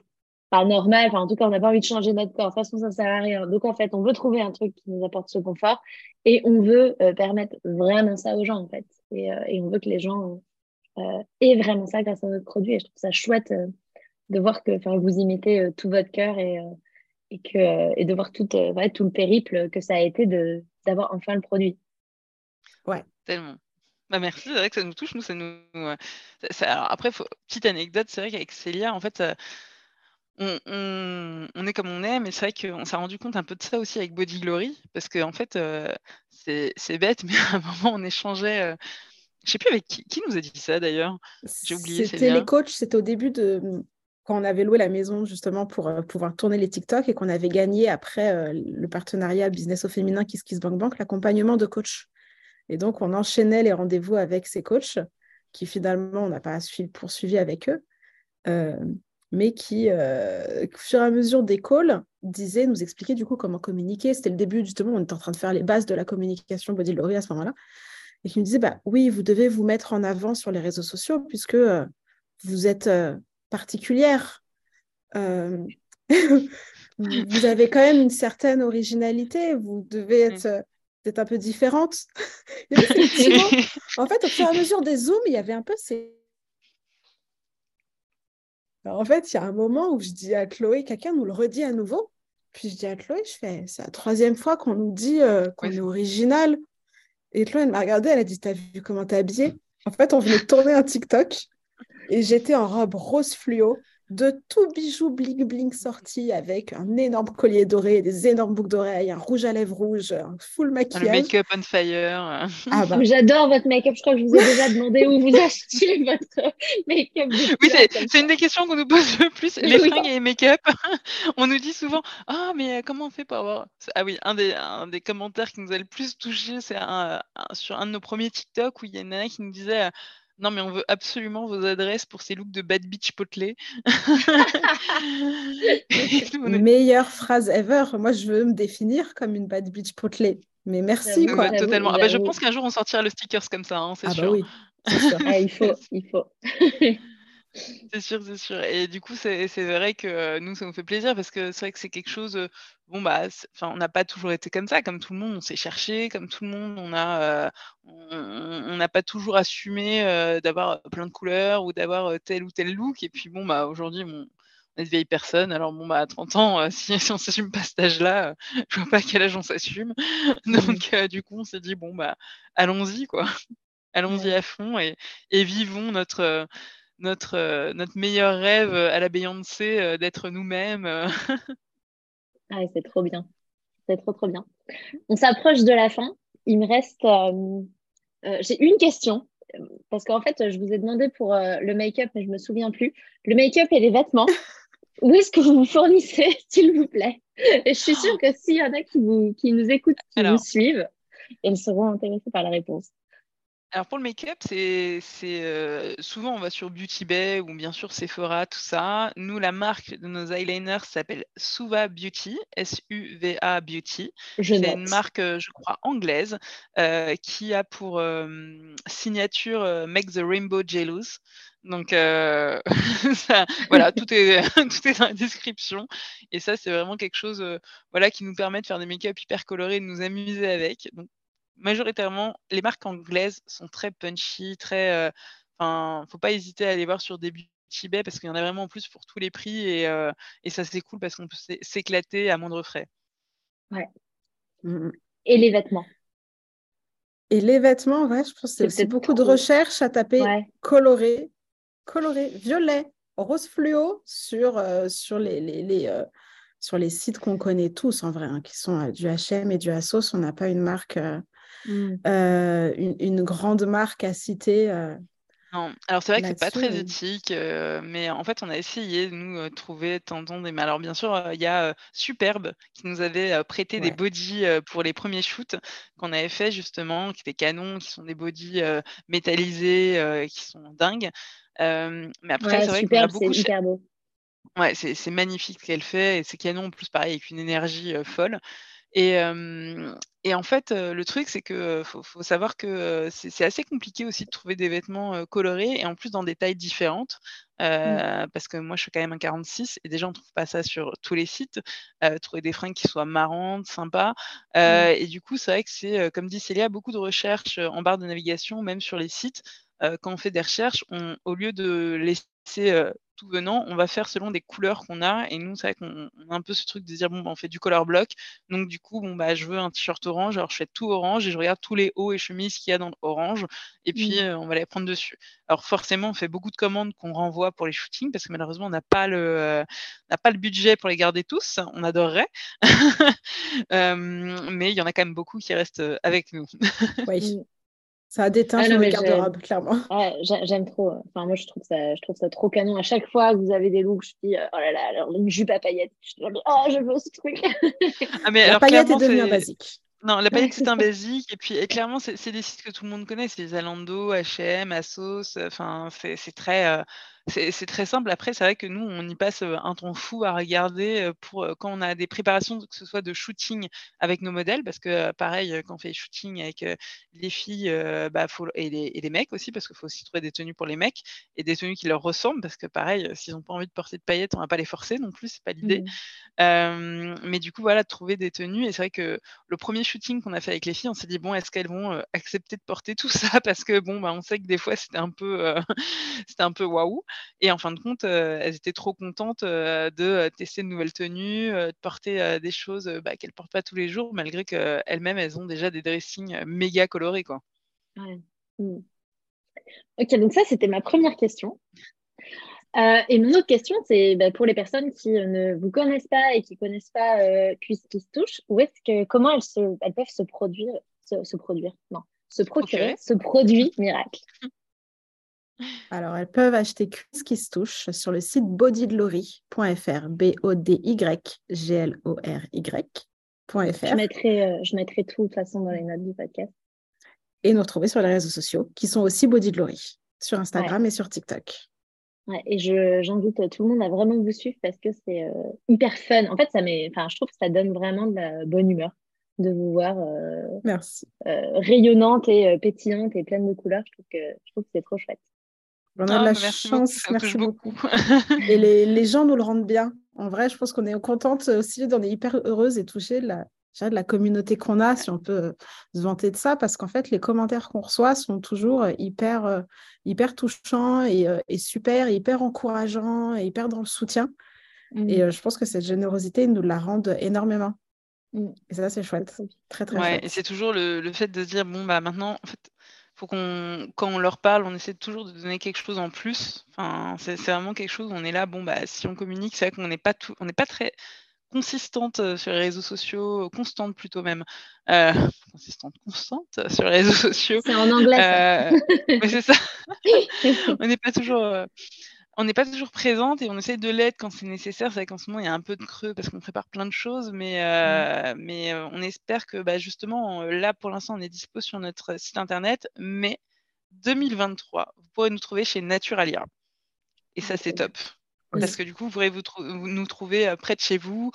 [0.49, 1.07] pas normal.
[1.07, 2.45] Enfin, en tout cas, on n'a pas envie de changer notre corps.
[2.45, 3.45] De toute façon, ça ne sert à rien.
[3.45, 5.81] Donc, en fait, on veut trouver un truc qui nous apporte ce confort
[6.25, 8.85] et on veut euh, permettre vraiment ça aux gens, en fait.
[9.11, 10.41] Et, euh, et on veut que les gens
[10.97, 12.73] euh, aient vraiment ça grâce à notre produit.
[12.73, 13.53] Et je trouve ça chouette
[14.29, 16.59] de voir que vous y mettez tout votre cœur et,
[17.29, 20.25] et, que, et de voir tout, tout le périple que ça a été
[20.87, 21.77] d'avoir enfin le produit.
[22.87, 23.55] Ouais, tellement.
[24.09, 25.59] Bah merci, c'est vrai que ça nous touche, nous, ça nous.
[26.61, 27.11] alors après,
[27.47, 29.21] petite anecdote, c'est vrai qu'avec Célia, en fait,
[30.37, 30.59] on,
[31.55, 33.63] on- est comme on est, mais c'est vrai qu'on s'est rendu compte un peu de
[33.63, 35.57] ça aussi avec Body Glory, parce qu'en en fait,
[36.31, 38.61] c'est bête, mais à un moment, on échangeait.
[38.61, 38.75] euh,
[39.45, 41.17] Je sais plus avec qui, qui nous a dit ça d'ailleurs?
[41.63, 43.61] J'ai oublié C'était les coachs, c'était au début de
[44.23, 47.49] quand on avait loué la maison justement pour pouvoir tourner les TikTok et qu'on avait
[47.49, 52.07] gagné après le partenariat Business au féminin Kiss Kiss Bank Bank l'accompagnement de coach.
[52.69, 54.99] Et donc, on enchaînait les rendez-vous avec ces coachs
[55.55, 56.59] qui finalement, on n'a pas
[56.91, 57.81] poursuivi avec eux,
[58.47, 58.75] euh,
[59.31, 63.37] mais qui, euh, au fur et à mesure des calls, disaient, nous expliquaient du coup
[63.37, 64.13] comment communiquer.
[64.13, 66.73] C'était le début, justement, on était en train de faire les bases de la communication
[66.73, 67.53] Body Lori à ce moment-là.
[68.25, 70.81] Et qui nous disaient, bah, oui, vous devez vous mettre en avant sur les réseaux
[70.81, 71.85] sociaux puisque euh,
[72.43, 72.89] vous êtes
[73.49, 74.43] particulière.
[75.13, 75.69] vous
[77.45, 79.55] avez quand même une certaine originalité.
[79.55, 80.33] Vous devez mm.
[80.33, 80.65] être
[81.11, 82.05] peut un peu différente.
[83.97, 86.13] en fait, au fur et à mesure des zooms, il y avait un peu ces.
[88.85, 91.31] en fait, il y a un moment où je dis à Chloé, quelqu'un nous le
[91.31, 92.11] redit à nouveau.
[92.53, 95.49] Puis je dis à Chloé, je fais, c'est la troisième fois qu'on nous dit euh,
[95.57, 96.57] qu'on est original.
[97.33, 99.59] Et Chloé, elle m'a regardé, elle a dit, t'as vu comment t'es habillée?
[99.85, 101.47] En fait, on venait de tourner un TikTok
[102.09, 103.77] et j'étais en robe rose fluo
[104.11, 109.09] de tout bijou bling bling sorti avec un énorme collier doré, des énormes boucles d'oreilles,
[109.09, 111.03] un rouge à lèvres rouge, un full maquillage.
[111.03, 112.47] Le make-up on fire.
[112.71, 112.99] Ah bah.
[113.01, 113.95] J'adore votre make-up.
[113.95, 116.53] Je crois que je vous ai déjà demandé où vous achetiez votre
[116.87, 117.57] make-up.
[117.61, 119.57] Oui, c'est une des questions qu'on nous pose le plus.
[119.57, 120.61] Les fringues et les make-up.
[121.37, 123.65] on nous dit souvent Ah, mais euh, comment on fait pour avoir.
[123.95, 126.77] Ah oui, un des, un des commentaires qui nous a le plus touché, c'est
[127.53, 129.89] sur un de nos premiers TikTok où il y en a un qui nous disait
[130.39, 133.55] non, mais on veut absolument vos adresses pour ces looks de Bad Beach Potley.
[136.39, 137.85] Meilleure phrase ever.
[137.97, 140.39] Moi, je veux me définir comme une Bad Beach Potley.
[140.65, 141.49] Mais merci, quoi.
[141.51, 141.91] totalement.
[141.91, 144.09] Ah bah, je pense qu'un jour, on sortira le stickers comme ça, hein, c'est ah
[144.09, 144.31] bah sûr.
[144.31, 144.43] oui,
[144.87, 145.17] sûr.
[145.25, 146.25] Ah, il faut, il faut.
[147.93, 148.61] C'est sûr, c'est sûr.
[148.65, 151.61] Et du coup, c'est vrai que euh, nous, ça nous fait plaisir parce que c'est
[151.61, 152.37] vrai que c'est quelque chose.
[152.89, 153.23] Euh, bon, bah,
[153.55, 156.09] enfin, on n'a pas toujours été comme ça, comme tout le monde, on s'est cherché,
[156.09, 157.49] comme tout le monde, on a, euh,
[157.85, 160.03] on n'a pas toujours assumé
[160.43, 163.03] d'avoir plein de couleurs ou d'avoir tel ou tel look.
[163.03, 164.27] Et puis, bon, bah, aujourd'hui, on
[164.77, 165.51] est de vieilles personnes.
[165.51, 168.35] Alors, bon, bah, à 30 ans, si, si on s'assume pas cet âge-là,
[168.69, 169.93] je vois pas à quel âge on s'assume.
[170.45, 172.15] Donc, du coup, on s'est dit, bon, bah,
[172.55, 173.25] allons-y, quoi.
[173.97, 174.97] Allons-y à fond et,
[175.31, 176.47] et vivons notre
[176.99, 181.07] notre, euh, notre meilleur rêve euh, à la Beyoncé euh, d'être nous-mêmes.
[182.51, 183.27] Ah, c'est trop bien.
[183.87, 184.45] C'est trop, trop bien.
[185.09, 186.15] On s'approche de la fin.
[186.45, 187.05] Il me reste.
[188.41, 189.27] J'ai une question.
[189.89, 192.71] Parce qu'en fait, je vous ai demandé pour le make-up, mais je ne me souviens
[192.71, 192.93] plus.
[193.25, 194.25] Le make-up et les vêtements.
[195.01, 197.21] Où est-ce que vous vous fournissez, s'il vous plaît?
[197.65, 200.23] Et je suis sûre que s'il y en a qui, vous, qui nous écoutent, qui
[200.23, 200.87] nous suivent,
[201.43, 202.91] ils seront intéressés par la réponse.
[203.75, 207.91] Alors pour le make-up, c'est euh, souvent on va sur Beauty Bay ou bien sûr
[207.91, 209.11] Sephora, tout ça.
[209.17, 214.13] Nous, la marque de nos eyeliners s'appelle Suva Beauty, S-U-V-A Beauty.
[214.41, 216.37] C'est une marque, euh, je crois, anglaise
[216.79, 218.01] euh, qui a pour
[218.87, 221.19] signature Make the Rainbow Jealous.
[221.65, 221.89] Donc
[223.69, 225.85] voilà, tout est, tout est dans la description.
[226.31, 227.43] Et ça, c'est vraiment quelque chose
[227.91, 230.87] voilà, qui nous permet de faire des make-up hyper colorés, de nous amuser avec.
[230.93, 231.09] Donc
[231.57, 234.91] majoritairement, les marques anglaises sont très punchy, très.
[234.91, 235.11] Euh,
[235.57, 237.31] enfin, faut pas hésiter à aller voir sur des
[237.69, 240.11] Tibet parce qu'il y en a vraiment en plus pour tous les prix et, euh,
[240.43, 242.87] et ça c'est cool parce qu'on peut s'éclater à moindre frais.
[243.71, 243.87] Ouais.
[244.63, 244.91] Mmh
[245.25, 245.85] et les vêtements
[247.31, 250.23] Et les vêtements, ouais, je pense que c'est beaucoup de recherches à taper
[250.61, 251.31] coloré,
[251.83, 252.85] coloré, violet,
[253.17, 256.03] rose fluo sur, euh, sur les, les, les euh,
[256.59, 259.57] sur les sites qu'on connaît tous en vrai, hein, qui sont euh, du H&M et
[259.57, 260.13] du Asos.
[260.13, 260.99] On n'a pas une marque,
[261.65, 261.95] mmh.
[262.05, 264.71] une, une, grande marque à citer
[265.55, 269.07] non, alors c'est vrai que c'est pas très éthique, mais en fait, on a essayé
[269.07, 270.53] de nous trouver tendons des.
[270.57, 274.91] alors bien sûr, il y a Superbe qui nous avait prêté des bodies pour les
[274.91, 275.55] premiers shoots
[275.97, 278.61] qu'on avait fait justement, qui étaient canons, qui sont des bodies
[279.07, 281.09] métallisés, qui sont dingues.
[281.59, 283.33] mais après, c'est vrai qu'on a beaucoup.
[283.33, 283.81] C'est beau.
[284.57, 287.93] Ouais, c'est magnifique ce qu'elle fait et ces canons en plus pareil avec une énergie
[288.03, 288.39] folle.
[288.95, 289.17] Et,
[290.23, 294.25] et en fait, le truc, c'est que faut, faut savoir que c'est assez compliqué aussi
[294.25, 297.19] de trouver des vêtements colorés et en plus dans des tailles différentes.
[297.59, 298.27] Mmh.
[298.33, 300.45] Parce que moi, je suis quand même un 46 et déjà, on ne trouve pas
[300.45, 301.59] ça sur tous les sites.
[302.21, 304.13] trouver des fringues qui soient marrantes, sympas.
[304.55, 304.59] Mmh.
[304.97, 307.97] Et du coup, c'est vrai que c'est, comme dit Célia, beaucoup de recherches en barre
[307.97, 309.43] de navigation, même sur les sites.
[310.01, 314.07] quand on fait des recherches, on, au lieu de laisser tout venant, on va faire
[314.07, 315.27] selon des couleurs qu'on a.
[315.29, 317.35] Et nous, c'est vrai qu'on a un peu ce truc de dire, bon, bah, on
[317.35, 318.09] fait du color block.
[318.49, 320.37] Donc, du coup, bon, bah, je veux un t-shirt orange.
[320.37, 322.73] Alors, je fais tout orange et je regarde tous les hauts et chemises qu'il y
[322.73, 323.45] a dans l'orange.
[323.85, 324.25] Et puis, mmh.
[324.25, 325.17] euh, on va les prendre dessus.
[325.47, 328.67] Alors, forcément, on fait beaucoup de commandes qu'on renvoie pour les shootings parce que malheureusement,
[328.67, 329.65] on n'a pas, le, euh,
[330.23, 331.59] pas le budget pour les garder tous.
[331.73, 332.29] On adorerait.
[333.71, 336.45] Euh, mais il y en a quand même beaucoup qui restent avec nous.
[337.07, 337.39] oui.
[338.15, 339.77] Ça a déteint ah, sur le garde-robe, clairement.
[340.43, 340.89] j'aime trop.
[341.09, 342.77] Enfin, moi, je trouve, ça, je trouve ça trop canon.
[342.77, 345.29] À chaque fois que vous avez des looks, je dis, oh là là, alors une
[345.29, 345.91] jupe à paillettes.
[345.99, 347.41] Je dis, oh, je veux ce truc.
[348.23, 349.81] Ah, mais la paillette est devenue un basique.
[350.01, 351.33] Non, la paillette, c'est un basique.
[351.33, 353.27] Et puis, et clairement, c'est des sites que tout le monde connaît.
[353.27, 355.37] C'est les Zalando, H&M, Asos.
[355.37, 356.67] Enfin, c'est très...
[356.67, 356.83] Euh,
[357.27, 358.11] c'est très simple.
[358.11, 361.71] Après, c'est vrai que nous, on y passe un temps fou à regarder pour quand
[361.71, 363.67] on a des préparations, que ce soit de shooting
[363.99, 366.63] avec nos modèles, parce que pareil, quand on fait shooting avec
[367.13, 367.73] les filles
[368.11, 370.53] bah, faut, et, les, et, les, mecs aussi, parce qu'il faut aussi trouver des tenues
[370.53, 371.01] pour les mecs
[371.35, 373.97] et des tenues qui leur ressemblent, parce que pareil, s'ils n'ont pas envie de porter
[373.97, 375.83] de paillettes, on va pas les forcer non plus, c'est pas l'idée.
[376.37, 377.15] Mmh.
[377.23, 378.65] mais du coup, voilà, trouver des tenues.
[378.65, 381.07] Et c'est vrai que le premier shooting qu'on a fait avec les filles, on s'est
[381.07, 383.29] dit, bon, est-ce qu'elles vont accepter de porter tout ça?
[383.43, 385.55] Parce que bon, bah, on sait que des fois, c'était un peu,
[386.27, 387.03] c'était un peu waouh.
[387.41, 391.73] Et en fin de compte, elles étaient trop contentes de tester de nouvelles tenues, de
[391.81, 395.45] porter des choses bah, qu'elles ne portent pas tous les jours, malgré qu'elles-mêmes, elles ont
[395.45, 397.23] déjà des dressings méga colorés.
[397.23, 397.41] Quoi.
[397.95, 398.79] Mmh.
[399.97, 401.59] Ok, donc ça, c'était ma première question.
[402.75, 406.41] et mon autre question, c'est bah, pour les personnes qui ne vous connaissent pas et
[406.41, 409.93] qui ne connaissent pas euh, qui se touche, où est-ce que, comment elles, se, elles
[409.93, 410.73] peuvent se produire,
[411.05, 414.21] se, produire, non, se procurer ce produit miracle
[415.89, 423.07] alors, elles peuvent acheter Cuisse qui se touche sur le site bodyglory.fr, B-O-D-Y-G-L-O-R-Y.fr.
[423.47, 426.51] Je mettrai, euh, je mettrai tout de toute façon dans les notes du podcast.
[427.43, 431.09] Et nous retrouver sur les réseaux sociaux qui sont aussi Bodyglory, sur Instagram et sur
[431.09, 431.53] TikTok.
[432.27, 435.31] Ouais, et j'invite tout le monde à vraiment vous suivre parce que c'est euh,
[435.67, 436.25] hyper fun.
[436.31, 438.89] En fait, ça je trouve que ça donne vraiment de la bonne humeur
[439.37, 441.07] de vous voir euh, Merci.
[441.25, 443.83] rayonnante et pétillante et pleine de couleurs.
[443.85, 445.19] Je trouve que, je trouve que c'est trop chouette.
[445.97, 447.73] On a de la chance, merci beaucoup.
[448.49, 449.93] et les, les, gens nous le rendent bien.
[450.15, 453.27] En vrai, je pense qu'on est contente aussi, on est hyper heureuse et touchée de
[453.27, 453.45] la,
[453.81, 455.55] de la communauté qu'on a, si on peut
[455.93, 459.63] se vanter de ça, parce qu'en fait, les commentaires qu'on reçoit sont toujours hyper,
[460.03, 464.29] hyper touchants et, et, super, hyper encourageants et hyper dans le soutien.
[464.91, 465.09] Mmh.
[465.09, 467.73] Et je pense que cette générosité nous la rend énormément.
[468.33, 468.47] Mmh.
[468.69, 469.41] Et ça, c'est chouette.
[469.69, 472.47] Très, très ouais, Et c'est toujours le, le, fait de dire, bon, bah maintenant, en
[472.47, 472.59] fait,
[473.15, 476.65] faut qu'on, quand on leur parle, on essaie toujours de donner quelque chose en plus.
[476.71, 478.11] Enfin, c'est, vraiment quelque chose.
[478.13, 480.45] On est là, bon, bah, si on communique, c'est vrai qu'on n'est pas tout, on
[480.45, 480.91] n'est pas très
[481.49, 484.43] consistante euh, sur les réseaux sociaux, constante plutôt même,
[484.89, 485.13] euh,
[485.51, 487.61] consistante, constante sur les réseaux sociaux.
[487.65, 488.73] C'est en anglais.
[489.09, 489.53] Euh, c'est ça.
[490.79, 491.65] on n'est pas toujours
[492.37, 494.89] on n'est pas toujours présente et on essaie de l'être quand c'est nécessaire.
[494.89, 496.67] C'est vrai qu'en ce moment, il y a un peu de creux parce qu'on prépare
[496.67, 497.65] plein de choses, mais, mmh.
[497.65, 501.61] euh, mais euh, on espère que bah, justement, euh, là, pour l'instant, on est dispo
[501.61, 503.39] sur notre site internet, mais
[503.91, 506.45] 2023, vous pourrez nous trouver chez Naturalia.
[507.37, 507.97] Et ça, c'est top.
[508.51, 511.31] Parce que du coup, vous pourrez vous nous trouver près de chez vous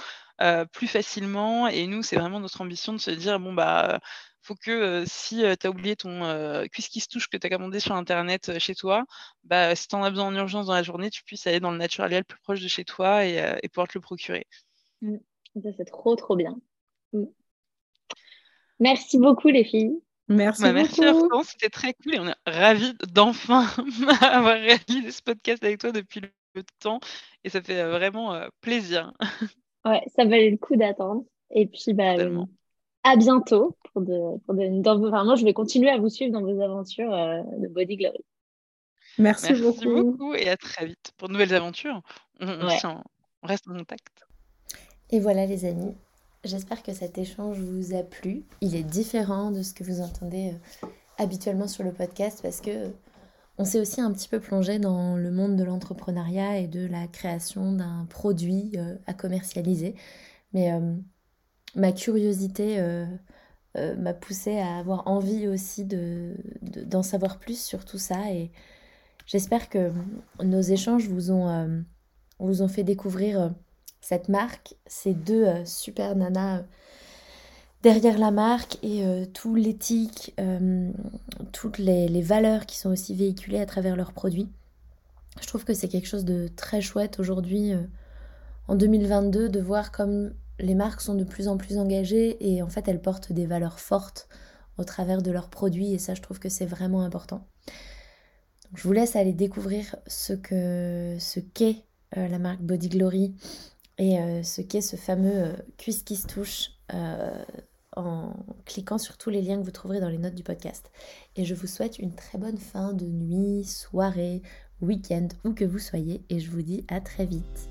[0.73, 1.69] plus facilement.
[1.69, 4.01] Et nous, c'est vraiment notre ambition de se dire, bon, bah,
[4.43, 7.81] faut que si tu as oublié ton cuisse qui se touche que tu as commandé
[7.81, 9.05] sur internet chez toi,
[9.45, 11.71] bah, si tu en as besoin en urgence dans la journée, tu puisses aller dans
[11.71, 14.47] le naturel le plus proche de chez toi et, pouvoir te le procurer.
[15.03, 15.17] Mmh.
[15.77, 16.57] c'est trop trop bien.
[17.13, 17.25] Mmh.
[18.81, 20.01] Merci beaucoup les filles.
[20.29, 21.43] Merci bah, Merci beaucoup.
[21.43, 23.67] c'était très cool et on est ravis d'enfin
[24.21, 26.21] avoir réalisé ce podcast avec toi depuis
[26.55, 27.01] le temps
[27.45, 29.13] et ça fait vraiment plaisir.
[29.85, 31.25] Ouais, ça valait le coup d'attendre.
[31.51, 32.15] Et puis, bah,
[33.03, 33.77] à bientôt.
[33.93, 37.67] Pour de, pour de, moi, je vais continuer à vous suivre dans vos aventures de
[37.69, 38.19] Body Glory.
[39.19, 40.03] Merci, Merci beaucoup.
[40.13, 40.35] beaucoup.
[40.35, 42.01] et à très vite pour de nouvelles aventures.
[42.41, 42.79] On, on Ouais.
[42.79, 43.03] s'en-
[43.43, 44.25] on reste en contact.
[45.11, 45.93] Et voilà les amis,
[46.45, 48.45] j'espère que cet échange vous a plu.
[48.61, 50.53] Il est différent de ce que vous entendez
[50.85, 50.87] euh,
[51.19, 52.89] habituellement sur le podcast parce que euh,
[53.59, 57.09] on s'est aussi un petit peu plongé dans le monde de l'entrepreneuriat et de la
[57.09, 59.97] création d'un produit euh, à commercialiser.
[60.53, 60.95] Mais euh,
[61.75, 63.07] ma curiosité euh,
[63.77, 68.33] euh, m'a poussé à avoir envie aussi de, de- d'en savoir plus sur tout ça
[68.33, 68.51] et
[69.27, 69.93] j'espère que
[70.43, 71.81] nos échanges vous ont, euh,
[72.39, 73.53] vous ont fait découvrir
[74.01, 76.63] cette marque, ces deux super nanas
[77.83, 79.05] derrière la marque et
[79.35, 80.35] tout l'éthique,
[81.53, 84.49] toutes les, les valeurs qui sont aussi véhiculées à travers leurs produits.
[85.41, 87.73] Je trouve que c'est quelque chose de très chouette aujourd'hui,
[88.69, 92.69] en 2022, de voir comme les marques sont de plus en plus engagées et en
[92.69, 94.29] fait elles portent des valeurs fortes
[94.79, 97.47] au travers de leurs produits et ça je trouve que c'est vraiment important.
[98.75, 101.85] Je vous laisse aller découvrir ce que ce qu'est
[102.17, 103.35] euh, la marque Body Glory
[103.99, 106.71] et euh, ce qu'est ce fameux euh, cuisse qui se touche
[107.97, 108.35] en
[108.65, 110.91] cliquant sur tous les liens que vous trouverez dans les notes du podcast.
[111.37, 114.43] Et je vous souhaite une très bonne fin de nuit, soirée,
[114.81, 117.71] week-end, où que vous soyez, et je vous dis à très vite.